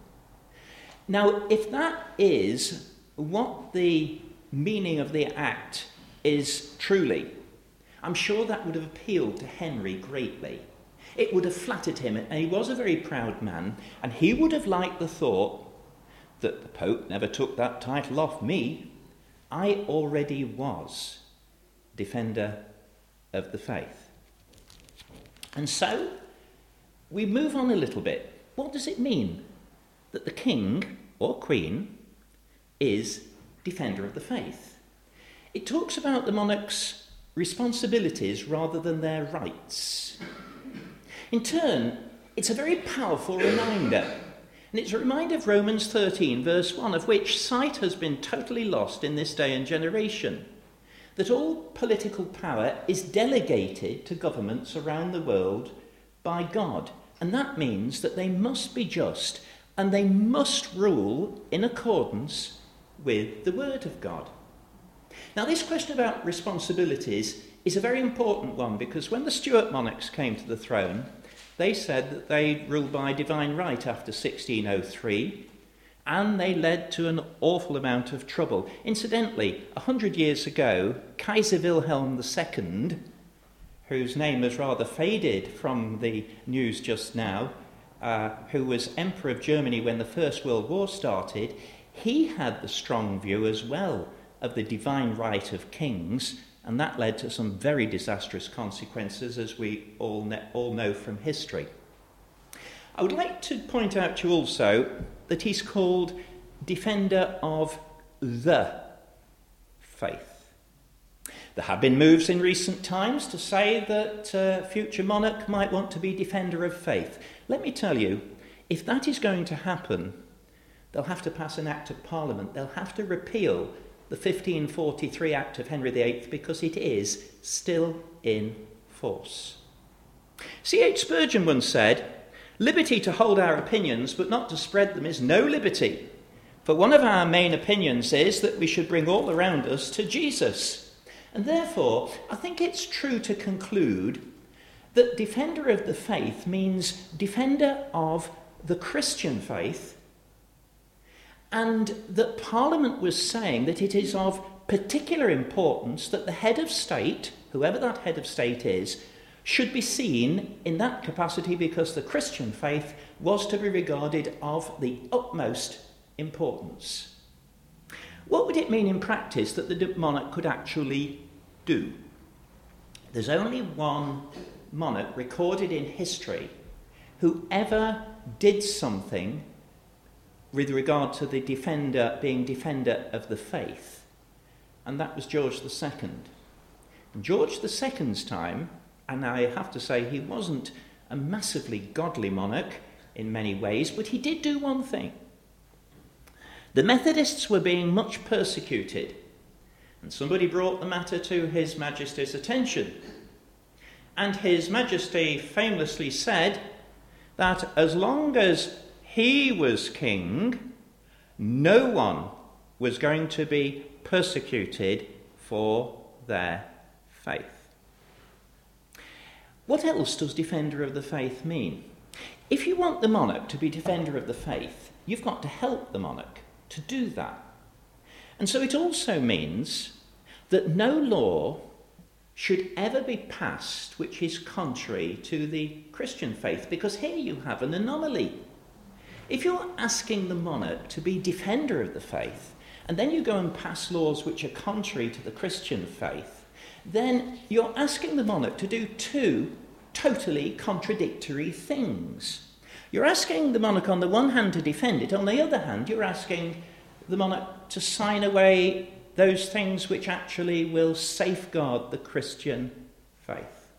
Now, 1.08 1.48
if 1.50 1.72
that 1.72 2.14
is 2.18 2.92
what 3.16 3.74
the 3.74 4.22
meaning 4.52 5.00
of 5.00 5.12
the 5.12 5.28
act 5.28 5.88
is 6.24 6.75
truly, 6.78 7.32
I'm 8.04 8.14
sure 8.14 8.46
that 8.46 8.66
would 8.66 8.75
have 8.75 8.86
appealed 8.86 9.38
to 9.38 9.46
Henry 9.46 9.96
greatly. 9.96 10.62
It 11.16 11.34
would 11.34 11.46
have 11.46 11.56
flattered 11.56 12.00
him, 12.00 12.18
and 12.18 12.34
he 12.34 12.46
was 12.46 12.70
a 12.70 12.76
very 12.76 12.98
proud 12.98 13.42
man, 13.42 13.78
and 14.04 14.12
he 14.12 14.34
would 14.34 14.52
have 14.52 14.68
liked 14.68 15.00
the 15.00 15.08
thought 15.08 15.66
that 16.42 16.62
the 16.62 16.68
Pope 16.68 17.10
never 17.10 17.28
took 17.28 17.58
that 17.58 17.82
title 17.82 18.20
off 18.20 18.42
me. 18.42 18.92
I 19.52 19.86
already 19.88 20.44
was 20.44 21.20
defender 21.96 22.66
of 23.34 23.52
the 23.52 23.58
faith. 23.58 24.10
And 25.56 25.70
so 25.70 26.12
we 27.10 27.26
move 27.26 27.56
on 27.56 27.72
a 27.72 27.76
little 27.76 28.02
bit. 28.02 28.34
What 28.56 28.74
does 28.74 28.88
it 28.88 29.00
mean 29.00 29.46
that 30.12 30.26
the 30.26 30.32
king 30.32 30.98
or 31.20 31.36
queen 31.36 31.98
is 32.80 33.28
defender 33.64 34.06
of 34.06 34.14
the 34.14 34.20
faith? 34.20 34.78
It 35.54 35.66
talks 35.66 35.98
about 35.98 36.26
the 36.26 36.32
monarch's 36.34 37.08
responsibilities 37.36 38.46
rather 38.46 38.80
than 38.80 39.02
their 39.02 39.26
rights. 39.26 40.18
In 41.36 41.44
turn, 41.44 41.98
it's 42.38 42.50
a 42.50 42.54
very 42.54 42.77
powerful 42.77 43.38
reminder. 43.38 44.10
And 44.72 44.80
it's 44.80 44.94
a 44.94 44.98
reminder 44.98 45.36
of 45.36 45.48
Romans 45.48 45.86
13, 45.86 46.46
verse 46.46 46.77
1, 46.77 46.96
of 46.96 47.10
which 47.10 47.42
sight 47.42 47.75
has 47.77 47.94
been 47.94 48.22
totally 48.22 48.63
lost 48.63 49.04
in 49.04 49.15
this 49.15 49.36
day 49.36 49.54
and 49.54 49.68
generation 49.68 50.46
that 51.15 51.30
all 51.30 51.63
political 51.74 52.24
power 52.24 52.77
is 52.88 53.01
delegated 53.01 54.06
to 54.06 54.15
governments 54.15 54.77
around 54.77 55.12
the 55.12 55.22
world 55.22 55.72
by 56.24 56.44
God. 56.44 56.92
And 57.20 57.34
that 57.34 57.58
means 57.58 58.00
that 58.00 58.15
they 58.15 58.30
must 58.30 58.74
be 58.74 58.86
just 58.86 59.42
and 59.75 59.92
they 59.92 60.06
must 60.06 60.74
rule 60.74 61.44
in 61.51 61.65
accordance 61.65 62.60
with 63.04 63.44
the 63.44 63.51
Word 63.51 63.86
of 63.86 64.00
God. 64.00 64.30
Now, 65.36 65.44
this 65.44 65.63
question 65.63 66.00
about 66.00 66.25
responsibilities 66.25 67.44
is 67.65 67.75
a 67.75 67.82
very 67.82 68.00
important 68.00 68.54
one 68.56 68.77
because 68.77 69.12
when 69.12 69.25
the 69.25 69.32
Stuart 69.32 69.74
monarchs 69.74 70.10
came 70.10 70.38
to 70.38 70.48
the 70.48 70.56
throne, 70.56 71.04
they 71.58 71.74
said 71.74 72.12
that 72.12 72.28
they 72.28 72.66
ruled 72.68 72.92
by 72.92 73.14
divine 73.14 73.56
right 73.56 73.88
after 73.88 74.12
1603 74.12 75.48
and 76.08 76.40
they 76.40 76.54
led 76.54 76.92
to 76.92 77.08
an 77.08 77.22
awful 77.42 77.78
amount 77.78 78.14
of 78.14 78.28
trouble. 78.28 78.70
Incidentally, 78.84 79.64
a 79.76 79.82
hundred 79.82 80.16
years 80.16 80.46
ago, 80.46 80.96
Kaiser 81.18 81.60
Wilhelm 81.60 82.22
II, 82.22 83.00
whose 83.88 84.16
name 84.16 84.44
has 84.44 84.58
rather 84.58 84.86
faded 84.86 85.48
from 85.48 86.00
the 86.02 86.26
news 86.46 86.80
just 86.80 87.16
now, 87.16 87.52
uh, 88.02 88.30
who 88.52 88.66
was 88.66 88.92
Emperor 88.98 89.32
of 89.32 89.42
Germany 89.42 89.82
when 89.82 89.98
the 89.98 90.06
First 90.06 90.46
World 90.46 90.70
War 90.70 90.88
started, 90.88 91.56
he 91.92 92.28
had 92.28 92.62
the 92.62 92.68
strong 92.68 93.20
view 93.20 93.48
as 93.48 93.64
well 93.64 94.10
of 94.42 94.54
the 94.54 94.64
divine 94.64 95.16
right 95.16 95.54
of 95.54 95.72
kings, 95.72 96.40
and 96.65 96.79
that 96.79 97.00
led 97.00 97.17
to 97.19 97.29
some 97.29 97.57
very 97.57 97.86
disastrous 97.86 98.48
consequences, 98.48 99.38
as 99.38 99.57
we 99.57 99.93
all, 100.00 100.25
ne- 100.25 100.43
all 100.53 100.74
know 100.74 100.93
from 100.93 101.17
history. 101.17 101.67
I 102.95 103.03
would 103.03 103.12
like 103.12 103.41
to 103.43 103.60
point 103.60 103.95
out 103.95 104.17
to 104.17 104.27
you 104.27 104.34
also 104.34 104.89
that 105.27 105.43
he's 105.43 105.62
called 105.62 106.19
defender 106.65 107.38
of 107.43 107.77
the 108.19 108.81
faith. 109.79 110.51
There 111.53 111.65
have 111.65 111.81
been 111.81 111.98
moves 111.98 112.29
in 112.29 112.41
recent 112.41 112.84
times 112.84 113.27
to 113.27 113.38
say 113.38 113.86
that 113.88 114.36
uh, 114.36 114.65
future 114.65 115.03
monarch 115.03 115.48
might 115.48 115.72
want 115.72 115.91
to 115.91 116.00
be 116.00 116.15
defender 116.15 116.65
of 116.65 116.75
faith. 116.75 117.19
Let 117.48 117.62
me 117.62 117.72
tell 117.72 117.98
you, 117.98 118.22
if 118.69 118.86
that 118.86 119.07
is 119.07 119.19
going 119.19 119.45
to 119.45 119.55
happen, 119.55 120.13
they'll 120.91 121.03
have 121.03 121.22
to 121.22 121.31
pass 121.31 121.57
an 121.57 121.67
act 121.67 121.89
of 121.91 122.03
parliament. 122.03 122.53
They'll 122.53 122.67
have 122.67 122.93
to 122.95 123.05
repeal 123.05 123.72
the 124.10 124.16
1543 124.16 125.34
Act 125.34 125.60
of 125.60 125.68
Henry 125.68 125.92
VIII 125.92 126.28
because 126.30 126.62
it 126.64 126.78
is 126.78 127.32
still 127.42 128.04
in 128.24 128.56
force. 128.90 129.58
C.H. 130.64 131.00
Spurgeon 131.00 131.46
once 131.46 131.66
said, 131.66 132.12
Liberty 132.60 133.00
to 133.02 133.12
hold 133.12 133.40
our 133.40 133.56
opinions, 133.56 134.14
but 134.14 134.30
not 134.30 134.50
to 134.50 134.58
spread 134.58 134.94
them, 134.94 135.06
is 135.06 135.20
no 135.20 135.42
liberty. 135.42 136.10
For 136.64 136.74
one 136.74 136.94
of 136.94 137.04
our 137.04 137.26
main 137.26 137.54
opinions 137.54 138.14
is 138.14 138.42
that 138.42 138.58
we 138.58 138.68
should 138.68 138.88
bring 138.88 139.08
all 139.08 139.30
around 139.30 139.68
us 139.68 139.90
to 139.92 140.04
Jesus. 140.04 140.96
And 141.34 141.46
therefore, 141.46 142.12
I 142.32 142.36
think 142.36 142.62
it's 142.62 142.86
true 142.86 143.20
to 143.20 143.36
conclude 143.36 144.22
that 144.94 145.18
defender 145.18 145.68
of 145.70 145.86
the 145.86 145.94
faith 145.94 146.48
means 146.48 146.94
defender 147.18 147.86
of 147.94 148.32
the 148.64 148.76
Christian 148.76 149.42
faith, 149.42 149.98
and 151.56 151.96
that 152.10 152.38
Parliament 152.38 153.00
was 153.00 153.30
saying 153.30 153.66
that 153.66 153.82
it 153.82 153.96
is 153.96 154.14
of 154.14 154.44
particular 154.68 155.30
importance 155.30 156.10
that 156.10 156.26
the 156.26 156.34
head 156.34 156.60
of 156.60 156.70
state, 156.70 157.32
whoever 157.54 157.80
that 157.80 158.00
head 158.00 158.18
of 158.18 158.28
state 158.28 158.66
is, 158.66 159.02
should 159.42 159.72
be 159.72 159.80
seen 159.80 160.60
in 160.66 160.78
that 160.80 161.02
capacity 161.02 161.56
because 161.56 161.96
the 161.96 162.02
Christian 162.02 162.52
faith 162.52 162.94
was 163.22 163.48
to 163.48 163.58
be 163.58 163.70
regarded 163.70 164.38
of 164.42 164.70
the 164.82 165.00
utmost 165.14 165.80
importance. 166.18 167.16
What 168.28 168.48
would 168.48 168.58
it 168.58 168.70
mean 168.70 168.88
in 168.88 169.00
practice 169.00 169.54
that 169.54 169.70
the 169.70 169.94
monarch 169.96 170.34
could 170.34 170.46
actually 170.46 171.22
do? 171.66 171.94
There's 173.14 173.30
only 173.30 173.62
one 173.62 174.24
monarch 174.74 175.16
recorded 175.16 175.72
in 175.72 175.86
history 175.86 176.50
who 177.22 177.48
ever 177.50 178.06
did 178.40 178.62
something 178.62 179.42
with 180.56 180.70
regard 180.70 181.12
to 181.12 181.26
the 181.26 181.42
defender 181.42 182.18
being 182.22 182.46
defender 182.46 183.06
of 183.12 183.28
the 183.28 183.36
faith, 183.36 184.06
and 184.86 184.98
that 185.00 185.16
was 185.16 185.26
George 185.26 185.62
II. 185.62 186.10
George 187.22 187.60
II's 187.62 188.24
time, 188.24 188.70
and 189.10 189.26
I 189.26 189.48
have 189.48 189.70
to 189.72 189.80
say 189.82 190.06
he 190.06 190.22
wasn't 190.22 190.72
a 191.10 191.16
massively 191.16 191.80
godly 191.80 192.30
monarch 192.30 192.76
in 193.16 193.34
many 193.34 193.54
ways, 193.54 193.92
but 193.92 194.08
he 194.08 194.18
did 194.18 194.42
do 194.42 194.58
one 194.58 194.82
thing. 194.82 195.12
The 196.74 196.84
Methodists 196.84 197.50
were 197.50 197.60
being 197.60 197.94
much 197.94 198.24
persecuted, 198.24 199.16
and 200.02 200.12
somebody 200.12 200.48
brought 200.48 200.80
the 200.80 200.86
matter 200.86 201.20
to 201.20 201.48
His 201.48 201.78
Majesty's 201.78 202.36
attention. 202.36 203.02
And 204.18 204.36
His 204.38 204.70
Majesty 204.70 205.38
famously 205.38 206.10
said 206.10 206.60
that 207.38 207.70
as 207.76 207.96
long 207.96 208.38
as 208.38 208.78
he 209.15 209.50
was 209.50 209.88
king, 209.88 210.74
no 211.38 211.86
one 211.86 212.25
was 212.79 212.98
going 212.98 213.29
to 213.29 213.45
be 213.45 213.86
persecuted 214.03 215.07
for 215.38 216.01
their 216.27 216.65
faith. 217.24 217.69
What 219.67 219.86
else 219.86 220.17
does 220.17 220.34
defender 220.34 220.84
of 220.84 220.93
the 220.93 221.01
faith 221.01 221.45
mean? 221.45 221.86
If 222.50 222.67
you 222.67 222.75
want 222.75 223.00
the 223.00 223.07
monarch 223.07 223.48
to 223.48 223.57
be 223.57 223.69
defender 223.69 224.17
of 224.17 224.27
the 224.27 224.34
faith, 224.34 224.91
you've 225.05 225.24
got 225.24 225.41
to 225.43 225.48
help 225.48 225.93
the 225.93 226.00
monarch 226.00 226.39
to 226.67 226.81
do 226.81 227.10
that. 227.12 227.41
And 228.38 228.50
so 228.50 228.62
it 228.62 228.75
also 228.75 229.22
means 229.22 229.93
that 230.50 230.75
no 230.75 230.91
law 230.91 231.62
should 232.34 232.69
ever 232.75 233.00
be 233.00 233.15
passed 233.15 233.98
which 233.98 234.22
is 234.22 234.38
contrary 234.38 235.17
to 235.24 235.48
the 235.48 235.84
Christian 235.93 236.34
faith, 236.34 236.67
because 236.69 236.98
here 236.98 237.15
you 237.15 237.36
have 237.45 237.62
an 237.62 237.74
anomaly. 237.74 238.41
If 239.27 239.44
you're 239.44 239.65
asking 239.77 240.27
the 240.27 240.36
monarch 240.36 240.88
to 240.89 241.01
be 241.01 241.20
defender 241.20 241.82
of 241.82 241.94
the 241.96 242.01
faith, 242.01 242.53
and 242.88 242.98
then 242.98 243.10
you 243.10 243.24
go 243.24 243.38
and 243.38 243.51
pass 243.51 243.91
laws 243.91 244.24
which 244.24 244.44
are 244.44 244.50
contrary 244.50 245.10
to 245.10 245.24
the 245.24 245.32
Christian 245.32 245.88
faith, 245.88 246.46
then 246.86 247.39
you're 247.50 247.74
asking 247.75 248.15
the 248.15 248.24
monarch 248.24 248.60
to 248.60 248.67
do 248.67 248.86
two 248.86 249.51
totally 249.94 250.51
contradictory 250.51 251.51
things. 251.51 252.51
You're 252.91 253.05
asking 253.05 253.53
the 253.53 253.60
monarch, 253.60 253.89
on 253.89 254.00
the 254.00 254.08
one 254.08 254.29
hand, 254.29 254.53
to 254.53 254.62
defend 254.62 255.01
it, 255.01 255.12
on 255.12 255.25
the 255.25 255.41
other 255.41 255.60
hand, 255.60 255.89
you're 255.89 256.03
asking 256.03 256.62
the 257.10 257.17
monarch 257.17 257.70
to 257.70 257.82
sign 257.82 258.24
away 258.24 258.94
those 259.15 259.50
things 259.50 259.89
which 259.89 260.08
actually 260.08 260.65
will 260.65 260.94
safeguard 260.94 261.89
the 261.89 261.98
Christian 261.98 262.72
faith. 263.22 263.72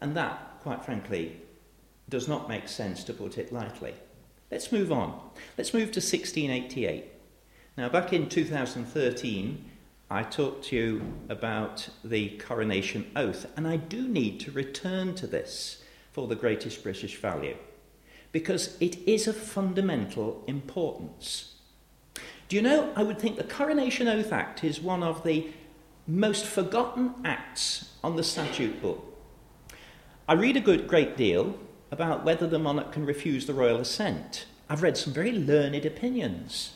And 0.00 0.16
that, 0.16 0.58
quite 0.60 0.84
frankly, 0.84 1.40
does 2.08 2.26
not 2.26 2.48
make 2.48 2.66
sense 2.66 3.04
to 3.04 3.12
put 3.12 3.38
it 3.38 3.52
lightly. 3.52 3.94
Let's 4.52 4.70
move 4.70 4.92
on. 4.92 5.18
Let's 5.56 5.72
move 5.72 5.92
to 5.92 6.00
1688. 6.00 7.06
Now, 7.78 7.88
back 7.88 8.12
in 8.12 8.28
2013, 8.28 9.70
I 10.10 10.22
talked 10.24 10.66
to 10.66 10.76
you 10.76 11.14
about 11.30 11.88
the 12.04 12.36
coronation 12.36 13.10
oath, 13.16 13.46
and 13.56 13.66
I 13.66 13.76
do 13.78 14.06
need 14.06 14.40
to 14.40 14.50
return 14.50 15.14
to 15.14 15.26
this 15.26 15.82
for 16.12 16.26
the 16.28 16.34
greatest 16.34 16.82
British 16.82 17.16
value 17.16 17.56
because 18.30 18.76
it 18.78 18.98
is 19.08 19.26
of 19.26 19.38
fundamental 19.38 20.44
importance. 20.46 21.54
Do 22.48 22.56
you 22.56 22.60
know, 22.60 22.92
I 22.94 23.04
would 23.04 23.18
think 23.18 23.38
the 23.38 23.44
Coronation 23.44 24.06
Oath 24.06 24.34
Act 24.34 24.64
is 24.64 24.82
one 24.82 25.02
of 25.02 25.24
the 25.24 25.48
most 26.06 26.44
forgotten 26.44 27.14
acts 27.24 27.94
on 28.04 28.16
the 28.16 28.22
statute 28.22 28.82
book. 28.82 29.16
I 30.28 30.34
read 30.34 30.58
a 30.58 30.60
good, 30.60 30.88
great 30.88 31.16
deal 31.16 31.58
about 31.90 32.24
whether 32.24 32.46
the 32.46 32.58
monarch 32.58 32.92
can 32.92 33.04
refuse 33.06 33.46
the 33.46 33.54
royal 33.54 33.78
assent. 33.78 34.46
I've 34.68 34.82
read 34.82 34.96
some 34.96 35.12
very 35.12 35.32
learned 35.32 35.84
opinions. 35.84 36.72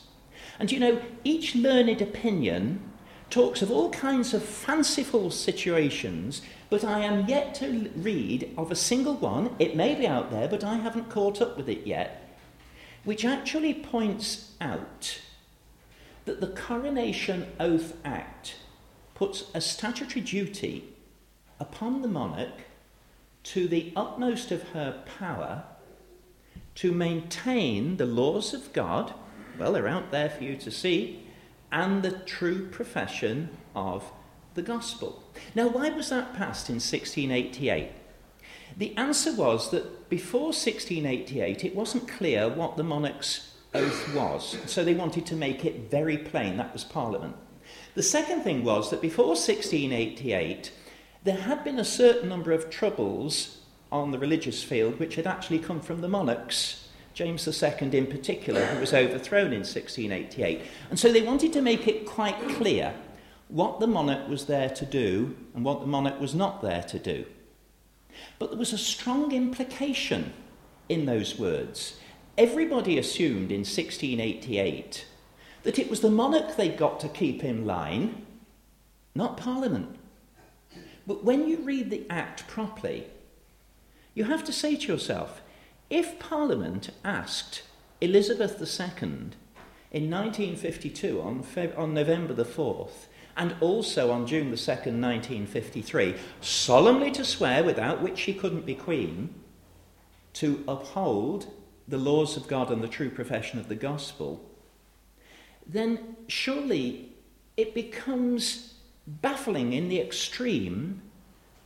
And 0.59 0.71
you 0.71 0.79
know, 0.79 1.01
each 1.23 1.55
learned 1.55 2.01
opinion 2.01 2.81
talks 3.29 3.61
of 3.61 3.69
all 3.69 3.89
kinds 3.89 4.33
of 4.33 4.43
fanciful 4.43 5.31
situations, 5.31 6.41
but 6.69 6.83
I 6.83 6.99
am 6.99 7.27
yet 7.27 7.53
to 7.55 7.91
read 7.95 8.53
of 8.57 8.71
a 8.71 8.75
single 8.75 9.15
one, 9.15 9.55
it 9.59 9.75
may 9.75 9.95
be 9.95 10.07
out 10.07 10.31
there, 10.31 10.47
but 10.47 10.63
I 10.63 10.77
haven't 10.77 11.09
caught 11.09 11.41
up 11.41 11.57
with 11.57 11.67
it 11.67 11.85
yet, 11.85 12.37
which 13.03 13.25
actually 13.25 13.73
points 13.73 14.53
out 14.61 15.21
that 16.25 16.41
the 16.41 16.47
Coronation 16.47 17.47
Oath 17.59 17.93
Act 18.05 18.55
puts 19.15 19.45
a 19.53 19.61
statutory 19.61 20.21
duty 20.21 20.93
upon 21.59 22.01
the 22.01 22.07
monarch 22.07 22.61
to 23.43 23.67
the 23.67 23.91
utmost 23.95 24.51
of 24.51 24.69
her 24.69 25.03
power 25.17 25.63
to 26.77 26.91
maintain 26.91 27.97
the 27.97 28.05
laws 28.05 28.53
of 28.53 28.71
God, 28.71 29.13
well, 29.57 29.73
they're 29.73 29.87
out 29.87 30.11
there 30.11 30.29
for 30.29 30.43
you 30.43 30.55
to 30.57 30.69
see, 30.69 31.27
and 31.71 32.03
the 32.03 32.11
true 32.11 32.67
profession 32.67 33.49
of 33.75 34.11
the 34.53 34.61
gospel. 34.61 35.23
Now, 35.55 35.67
why 35.69 35.89
was 35.89 36.09
that 36.09 36.35
passed 36.35 36.69
in 36.69 36.75
1688? 36.75 37.89
The 38.77 38.95
answer 38.95 39.33
was 39.33 39.71
that 39.71 40.07
before 40.07 40.49
1688 40.53 41.65
it 41.65 41.75
wasn't 41.75 42.07
clear 42.07 42.47
what 42.47 42.77
the 42.77 42.83
monarch's 42.83 43.55
oath 43.73 44.13
was, 44.13 44.57
so 44.67 44.83
they 44.83 44.93
wanted 44.93 45.25
to 45.25 45.35
make 45.35 45.65
it 45.65 45.89
very 45.89 46.19
plain. 46.19 46.57
That 46.57 46.73
was 46.73 46.83
Parliament. 46.83 47.35
The 47.95 48.03
second 48.03 48.43
thing 48.43 48.63
was 48.63 48.91
that 48.91 49.01
before 49.01 49.29
1688 49.29 50.71
there 51.23 51.37
had 51.37 51.63
been 51.63 51.79
a 51.79 51.83
certain 51.83 52.29
number 52.29 52.51
of 52.51 52.69
troubles 52.69 53.61
on 53.91 54.11
the 54.11 54.19
religious 54.19 54.63
field 54.63 54.99
which 54.99 55.15
had 55.15 55.27
actually 55.27 55.59
come 55.59 55.81
from 55.81 56.01
the 56.01 56.07
monarchs 56.07 56.87
James 57.17 57.47
II 57.47 57.97
in 57.97 58.05
particular, 58.05 58.63
who 58.67 58.79
was 58.79 58.93
overthrown 58.93 59.47
in 59.47 59.61
1688. 59.61 60.61
And 60.91 60.99
so 60.99 61.11
they 61.11 61.23
wanted 61.23 61.51
to 61.53 61.63
make 61.63 61.87
it 61.87 62.05
quite 62.05 62.39
clear 62.49 62.93
what 63.47 63.79
the 63.79 63.87
monarch 63.87 64.29
was 64.29 64.45
there 64.45 64.69
to 64.69 64.85
do 64.85 65.35
and 65.55 65.65
what 65.65 65.79
the 65.79 65.87
monarch 65.87 66.21
was 66.21 66.35
not 66.35 66.61
there 66.61 66.83
to 66.83 66.99
do. 66.99 67.25
But 68.37 68.51
there 68.51 68.59
was 68.59 68.71
a 68.71 68.77
strong 68.77 69.31
implication 69.31 70.31
in 70.89 71.07
those 71.07 71.39
words. 71.39 71.99
Everybody 72.37 72.99
assumed 72.99 73.51
in 73.51 73.61
1688 73.61 75.07
that 75.63 75.79
it 75.79 75.89
was 75.89 76.01
the 76.01 76.11
monarch 76.11 76.55
they'd 76.55 76.77
got 76.77 76.99
to 76.99 77.09
keep 77.09 77.43
in 77.43 77.65
line, 77.65 78.27
not 79.15 79.37
Parliament. 79.37 79.95
But 81.07 81.23
when 81.23 81.47
you 81.47 81.57
read 81.61 81.89
the 81.89 82.05
Act 82.11 82.47
properly, 82.47 83.07
you 84.17 84.23
have 84.23 84.43
to 84.43 84.51
say 84.51 84.75
to 84.75 84.87
yourself, 84.91 85.43
if 85.91 86.17
Parliament 86.17 86.89
asked 87.05 87.61
Elizabeth 88.01 88.59
II 88.59 89.09
in 89.91 90.09
1952 90.09 91.21
on, 91.21 91.43
Feb- 91.43 91.77
on 91.77 91.93
November 91.93 92.33
the 92.33 92.43
4th 92.43 93.05
and 93.37 93.55
also 93.61 94.09
on 94.09 94.25
June 94.25 94.49
the 94.49 94.57
2nd, 94.57 94.99
1953, 94.99 96.15
solemnly 96.41 97.11
to 97.11 97.23
swear 97.23 97.63
without 97.63 98.01
which 98.01 98.17
she 98.17 98.33
couldn't 98.33 98.65
be 98.65 98.73
queen, 98.73 99.35
to 100.33 100.63
uphold 100.67 101.45
the 101.87 101.99
laws 101.99 102.35
of 102.35 102.47
God 102.47 102.71
and 102.71 102.81
the 102.81 102.87
true 102.87 103.11
profession 103.11 103.59
of 103.59 103.69
the 103.69 103.75
gospel, 103.75 104.43
then 105.67 106.15
surely 106.27 107.11
it 107.55 107.75
becomes 107.75 108.73
baffling 109.05 109.73
in 109.73 109.89
the 109.89 110.01
extreme 110.01 111.03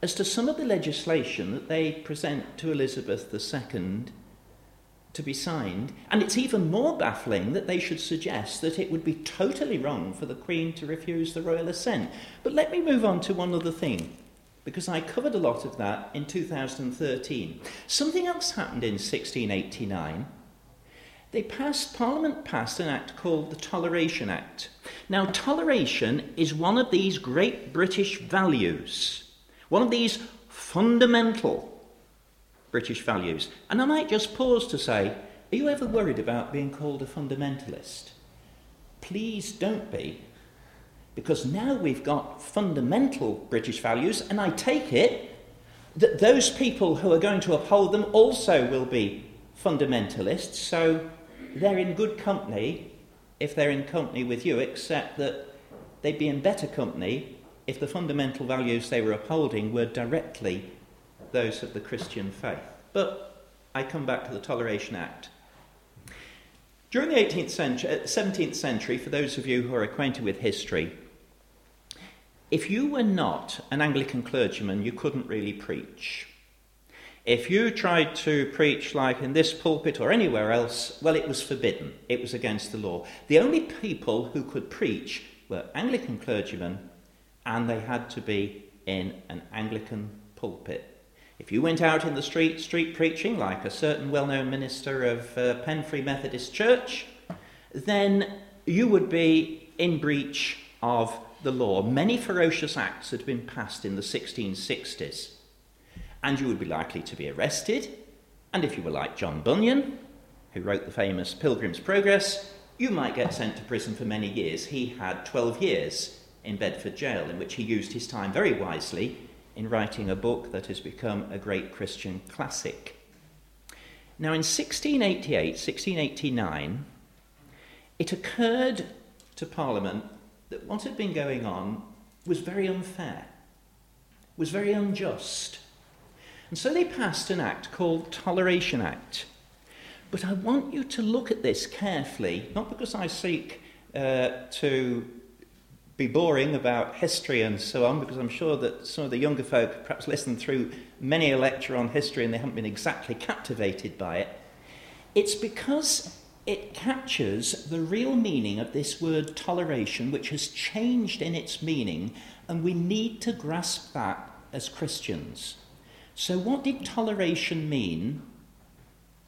as 0.01 0.13
to 0.15 0.25
some 0.25 0.49
of 0.49 0.57
the 0.57 0.65
legislation 0.65 1.51
that 1.51 1.69
they 1.69 1.91
present 1.91 2.57
to 2.57 2.71
Elizabeth 2.71 3.33
II 3.33 4.05
to 5.13 5.21
be 5.21 5.33
signed, 5.33 5.91
and 6.09 6.23
it's 6.23 6.37
even 6.37 6.71
more 6.71 6.97
baffling 6.97 7.53
that 7.53 7.67
they 7.67 7.79
should 7.79 7.99
suggest 7.99 8.61
that 8.61 8.79
it 8.79 8.89
would 8.89 9.03
be 9.03 9.13
totally 9.13 9.77
wrong 9.77 10.13
for 10.13 10.25
the 10.25 10.35
Queen 10.35 10.71
to 10.73 10.85
refuse 10.85 11.33
the 11.33 11.41
royal 11.41 11.67
assent. 11.67 12.09
But 12.43 12.53
let 12.53 12.71
me 12.71 12.81
move 12.81 13.03
on 13.03 13.19
to 13.21 13.33
one 13.33 13.53
other 13.53 13.71
thing, 13.71 14.17
because 14.63 14.87
I 14.87 15.01
covered 15.01 15.35
a 15.35 15.39
lot 15.39 15.65
of 15.65 15.77
that 15.77 16.09
in 16.13 16.25
2013. 16.25 17.59
Something 17.87 18.25
else 18.25 18.51
happened 18.51 18.83
in 18.83 18.93
1689. 18.93 20.25
They 21.31 21.43
passed, 21.43 21.93
Parliament 21.95 22.43
passed 22.43 22.79
an 22.79 22.87
act 22.87 23.15
called 23.15 23.51
the 23.51 23.55
Toleration 23.55 24.29
Act. 24.29 24.69
Now, 25.07 25.25
toleration 25.25 26.33
is 26.35 26.53
one 26.53 26.77
of 26.77 26.91
these 26.91 27.17
great 27.17 27.71
British 27.71 28.19
values, 28.19 29.30
one 29.71 29.81
of 29.81 29.89
these 29.89 30.19
fundamental 30.49 31.81
British 32.71 33.03
values. 33.03 33.47
And 33.69 33.81
I 33.81 33.85
might 33.85 34.09
just 34.09 34.35
pause 34.35 34.67
to 34.67 34.77
say, 34.77 35.07
are 35.07 35.55
you 35.55 35.69
ever 35.69 35.85
worried 35.85 36.19
about 36.19 36.51
being 36.51 36.71
called 36.71 37.01
a 37.01 37.05
fundamentalist? 37.05 38.09
Please 38.99 39.53
don't 39.53 39.89
be, 39.89 40.19
because 41.15 41.45
now 41.45 41.75
we've 41.75 42.03
got 42.03 42.41
fundamental 42.41 43.47
British 43.49 43.79
values, 43.79 44.27
and 44.29 44.41
I 44.41 44.49
take 44.49 44.91
it 44.91 45.33
that 45.95 46.19
those 46.19 46.49
people 46.49 46.97
who 46.97 47.13
are 47.13 47.19
going 47.19 47.39
to 47.39 47.53
uphold 47.53 47.93
them 47.93 48.05
also 48.11 48.69
will 48.69 48.85
be 48.85 49.25
fundamentalists, 49.63 50.55
so 50.55 51.09
they're 51.55 51.77
in 51.77 51.93
good 51.93 52.17
company 52.17 52.91
if 53.39 53.55
they're 53.55 53.71
in 53.71 53.85
company 53.85 54.25
with 54.25 54.45
you, 54.45 54.59
except 54.59 55.17
that 55.17 55.47
they'd 56.01 56.19
be 56.19 56.27
in 56.27 56.41
better 56.41 56.67
company 56.67 57.37
if 57.67 57.79
the 57.79 57.87
fundamental 57.87 58.45
values 58.45 58.89
they 58.89 59.01
were 59.01 59.11
upholding 59.11 59.73
were 59.73 59.85
directly 59.85 60.71
those 61.31 61.63
of 61.63 61.73
the 61.73 61.79
Christian 61.79 62.31
faith. 62.31 62.59
But 62.93 63.47
I 63.73 63.83
come 63.83 64.05
back 64.05 64.25
to 64.25 64.33
the 64.33 64.39
Toleration 64.39 64.95
Act. 64.95 65.29
During 66.89 67.09
the 67.09 67.15
18th 67.15 67.49
century, 67.49 68.01
17th 68.03 68.51
uh, 68.51 68.53
century, 68.53 68.97
for 68.97 69.09
those 69.09 69.37
of 69.37 69.47
you 69.47 69.61
who 69.61 69.73
are 69.73 69.83
acquainted 69.83 70.25
with 70.25 70.39
history, 70.39 70.91
if 72.49 72.69
you 72.69 72.87
were 72.87 73.03
not 73.03 73.61
an 73.71 73.81
Anglican 73.81 74.23
clergyman, 74.23 74.83
you 74.83 74.91
couldn't 74.91 75.27
really 75.27 75.53
preach. 75.53 76.27
If 77.23 77.49
you 77.49 77.71
tried 77.71 78.15
to 78.17 78.47
preach 78.47 78.93
like 78.93 79.21
in 79.21 79.31
this 79.31 79.53
pulpit 79.53 80.01
or 80.01 80.11
anywhere 80.11 80.51
else, 80.51 80.99
well, 81.01 81.15
it 81.15 81.29
was 81.29 81.41
forbidden. 81.41 81.93
It 82.09 82.19
was 82.19 82.33
against 82.33 82.73
the 82.73 82.77
law. 82.77 83.05
The 83.27 83.39
only 83.39 83.61
people 83.61 84.25
who 84.25 84.43
could 84.43 84.69
preach 84.69 85.23
were 85.47 85.69
Anglican 85.73 86.17
clergymen, 86.17 86.89
and 87.45 87.69
they 87.69 87.79
had 87.79 88.09
to 88.11 88.21
be 88.21 88.65
in 88.85 89.21
an 89.29 89.41
Anglican 89.53 90.09
pulpit. 90.35 90.87
If 91.39 91.51
you 91.51 91.61
went 91.61 91.81
out 91.81 92.05
in 92.05 92.13
the 92.13 92.21
street, 92.21 92.59
street 92.59 92.95
preaching, 92.95 93.37
like 93.37 93.65
a 93.65 93.71
certain 93.71 94.11
well 94.11 94.27
known 94.27 94.49
minister 94.49 95.03
of 95.03 95.37
uh, 95.37 95.55
Penn 95.63 95.83
Free 95.83 96.01
Methodist 96.01 96.53
Church, 96.53 97.07
then 97.73 98.31
you 98.65 98.87
would 98.87 99.09
be 99.09 99.71
in 99.77 99.99
breach 99.99 100.59
of 100.83 101.17
the 101.43 101.51
law. 101.51 101.81
Many 101.81 102.17
ferocious 102.17 102.77
acts 102.77 103.11
had 103.11 103.25
been 103.25 103.47
passed 103.47 103.85
in 103.85 103.95
the 103.95 104.01
1660s, 104.01 105.31
and 106.21 106.39
you 106.39 106.47
would 106.47 106.59
be 106.59 106.65
likely 106.65 107.01
to 107.01 107.15
be 107.15 107.29
arrested. 107.29 107.97
And 108.53 108.63
if 108.63 108.77
you 108.77 108.83
were 108.83 108.91
like 108.91 109.17
John 109.17 109.41
Bunyan, 109.41 109.97
who 110.53 110.61
wrote 110.61 110.85
the 110.85 110.91
famous 110.91 111.33
Pilgrim's 111.33 111.79
Progress, 111.79 112.53
you 112.77 112.91
might 112.91 113.15
get 113.15 113.33
sent 113.33 113.57
to 113.57 113.63
prison 113.63 113.95
for 113.95 114.05
many 114.05 114.27
years. 114.27 114.65
He 114.65 114.87
had 114.87 115.25
12 115.25 115.61
years 115.61 116.20
in 116.43 116.57
Bedford 116.57 116.95
jail, 116.95 117.29
in 117.29 117.37
which 117.37 117.55
he 117.55 117.63
used 117.63 117.93
his 117.93 118.07
time 118.07 118.31
very 118.31 118.53
wisely 118.53 119.17
in 119.55 119.69
writing 119.69 120.09
a 120.09 120.15
book 120.15 120.51
that 120.51 120.67
has 120.67 120.79
become 120.79 121.31
a 121.31 121.37
great 121.37 121.71
Christian 121.71 122.21
classic. 122.29 122.97
Now, 124.17 124.29
in 124.29 124.43
1688, 124.43 125.51
1689, 125.51 126.85
it 127.99 128.11
occurred 128.11 128.85
to 129.35 129.45
Parliament 129.45 130.05
that 130.49 130.65
what 130.65 130.83
had 130.83 130.97
been 130.97 131.13
going 131.13 131.45
on 131.45 131.83
was 132.25 132.39
very 132.39 132.67
unfair, 132.67 133.25
was 134.37 134.49
very 134.49 134.71
unjust. 134.71 135.59
And 136.49 136.57
so 136.57 136.73
they 136.73 136.85
passed 136.85 137.29
an 137.29 137.39
act 137.39 137.71
called 137.71 138.11
Toleration 138.11 138.81
Act. 138.81 139.25
But 140.11 140.25
I 140.25 140.33
want 140.33 140.73
you 140.73 140.83
to 140.83 141.01
look 141.01 141.31
at 141.31 141.41
this 141.41 141.65
carefully, 141.65 142.49
not 142.53 142.69
because 142.69 142.93
I 142.93 143.07
seek 143.07 143.61
uh, 143.95 144.31
to 144.51 145.05
be 146.01 146.07
boring 146.07 146.55
about 146.55 146.95
history 146.95 147.43
and 147.43 147.61
so 147.61 147.85
on, 147.85 147.99
because 147.99 148.17
I'm 148.17 148.29
sure 148.29 148.57
that 148.57 148.87
some 148.87 149.05
of 149.05 149.11
the 149.11 149.17
younger 149.17 149.43
folk 149.43 149.85
perhaps 149.85 150.07
listened 150.07 150.39
through 150.39 150.71
many 150.99 151.31
a 151.31 151.37
lecture 151.37 151.75
on 151.75 151.89
history 151.89 152.25
and 152.25 152.33
they 152.33 152.39
haven't 152.39 152.55
been 152.55 152.65
exactly 152.65 153.13
captivated 153.13 153.99
by 153.99 154.17
it. 154.17 154.27
It's 155.13 155.35
because 155.35 156.17
it 156.47 156.73
captures 156.73 157.65
the 157.65 157.81
real 157.81 158.15
meaning 158.15 158.59
of 158.59 158.73
this 158.73 158.99
word 158.99 159.35
toleration, 159.35 160.11
which 160.11 160.29
has 160.29 160.47
changed 160.47 161.21
in 161.21 161.35
its 161.35 161.61
meaning, 161.61 162.15
and 162.47 162.63
we 162.63 162.73
need 162.73 163.21
to 163.21 163.31
grasp 163.31 163.93
that 163.93 164.31
as 164.51 164.69
Christians. 164.69 165.57
So, 166.15 166.39
what 166.39 166.63
did 166.63 166.83
toleration 166.83 167.69
mean 167.69 168.23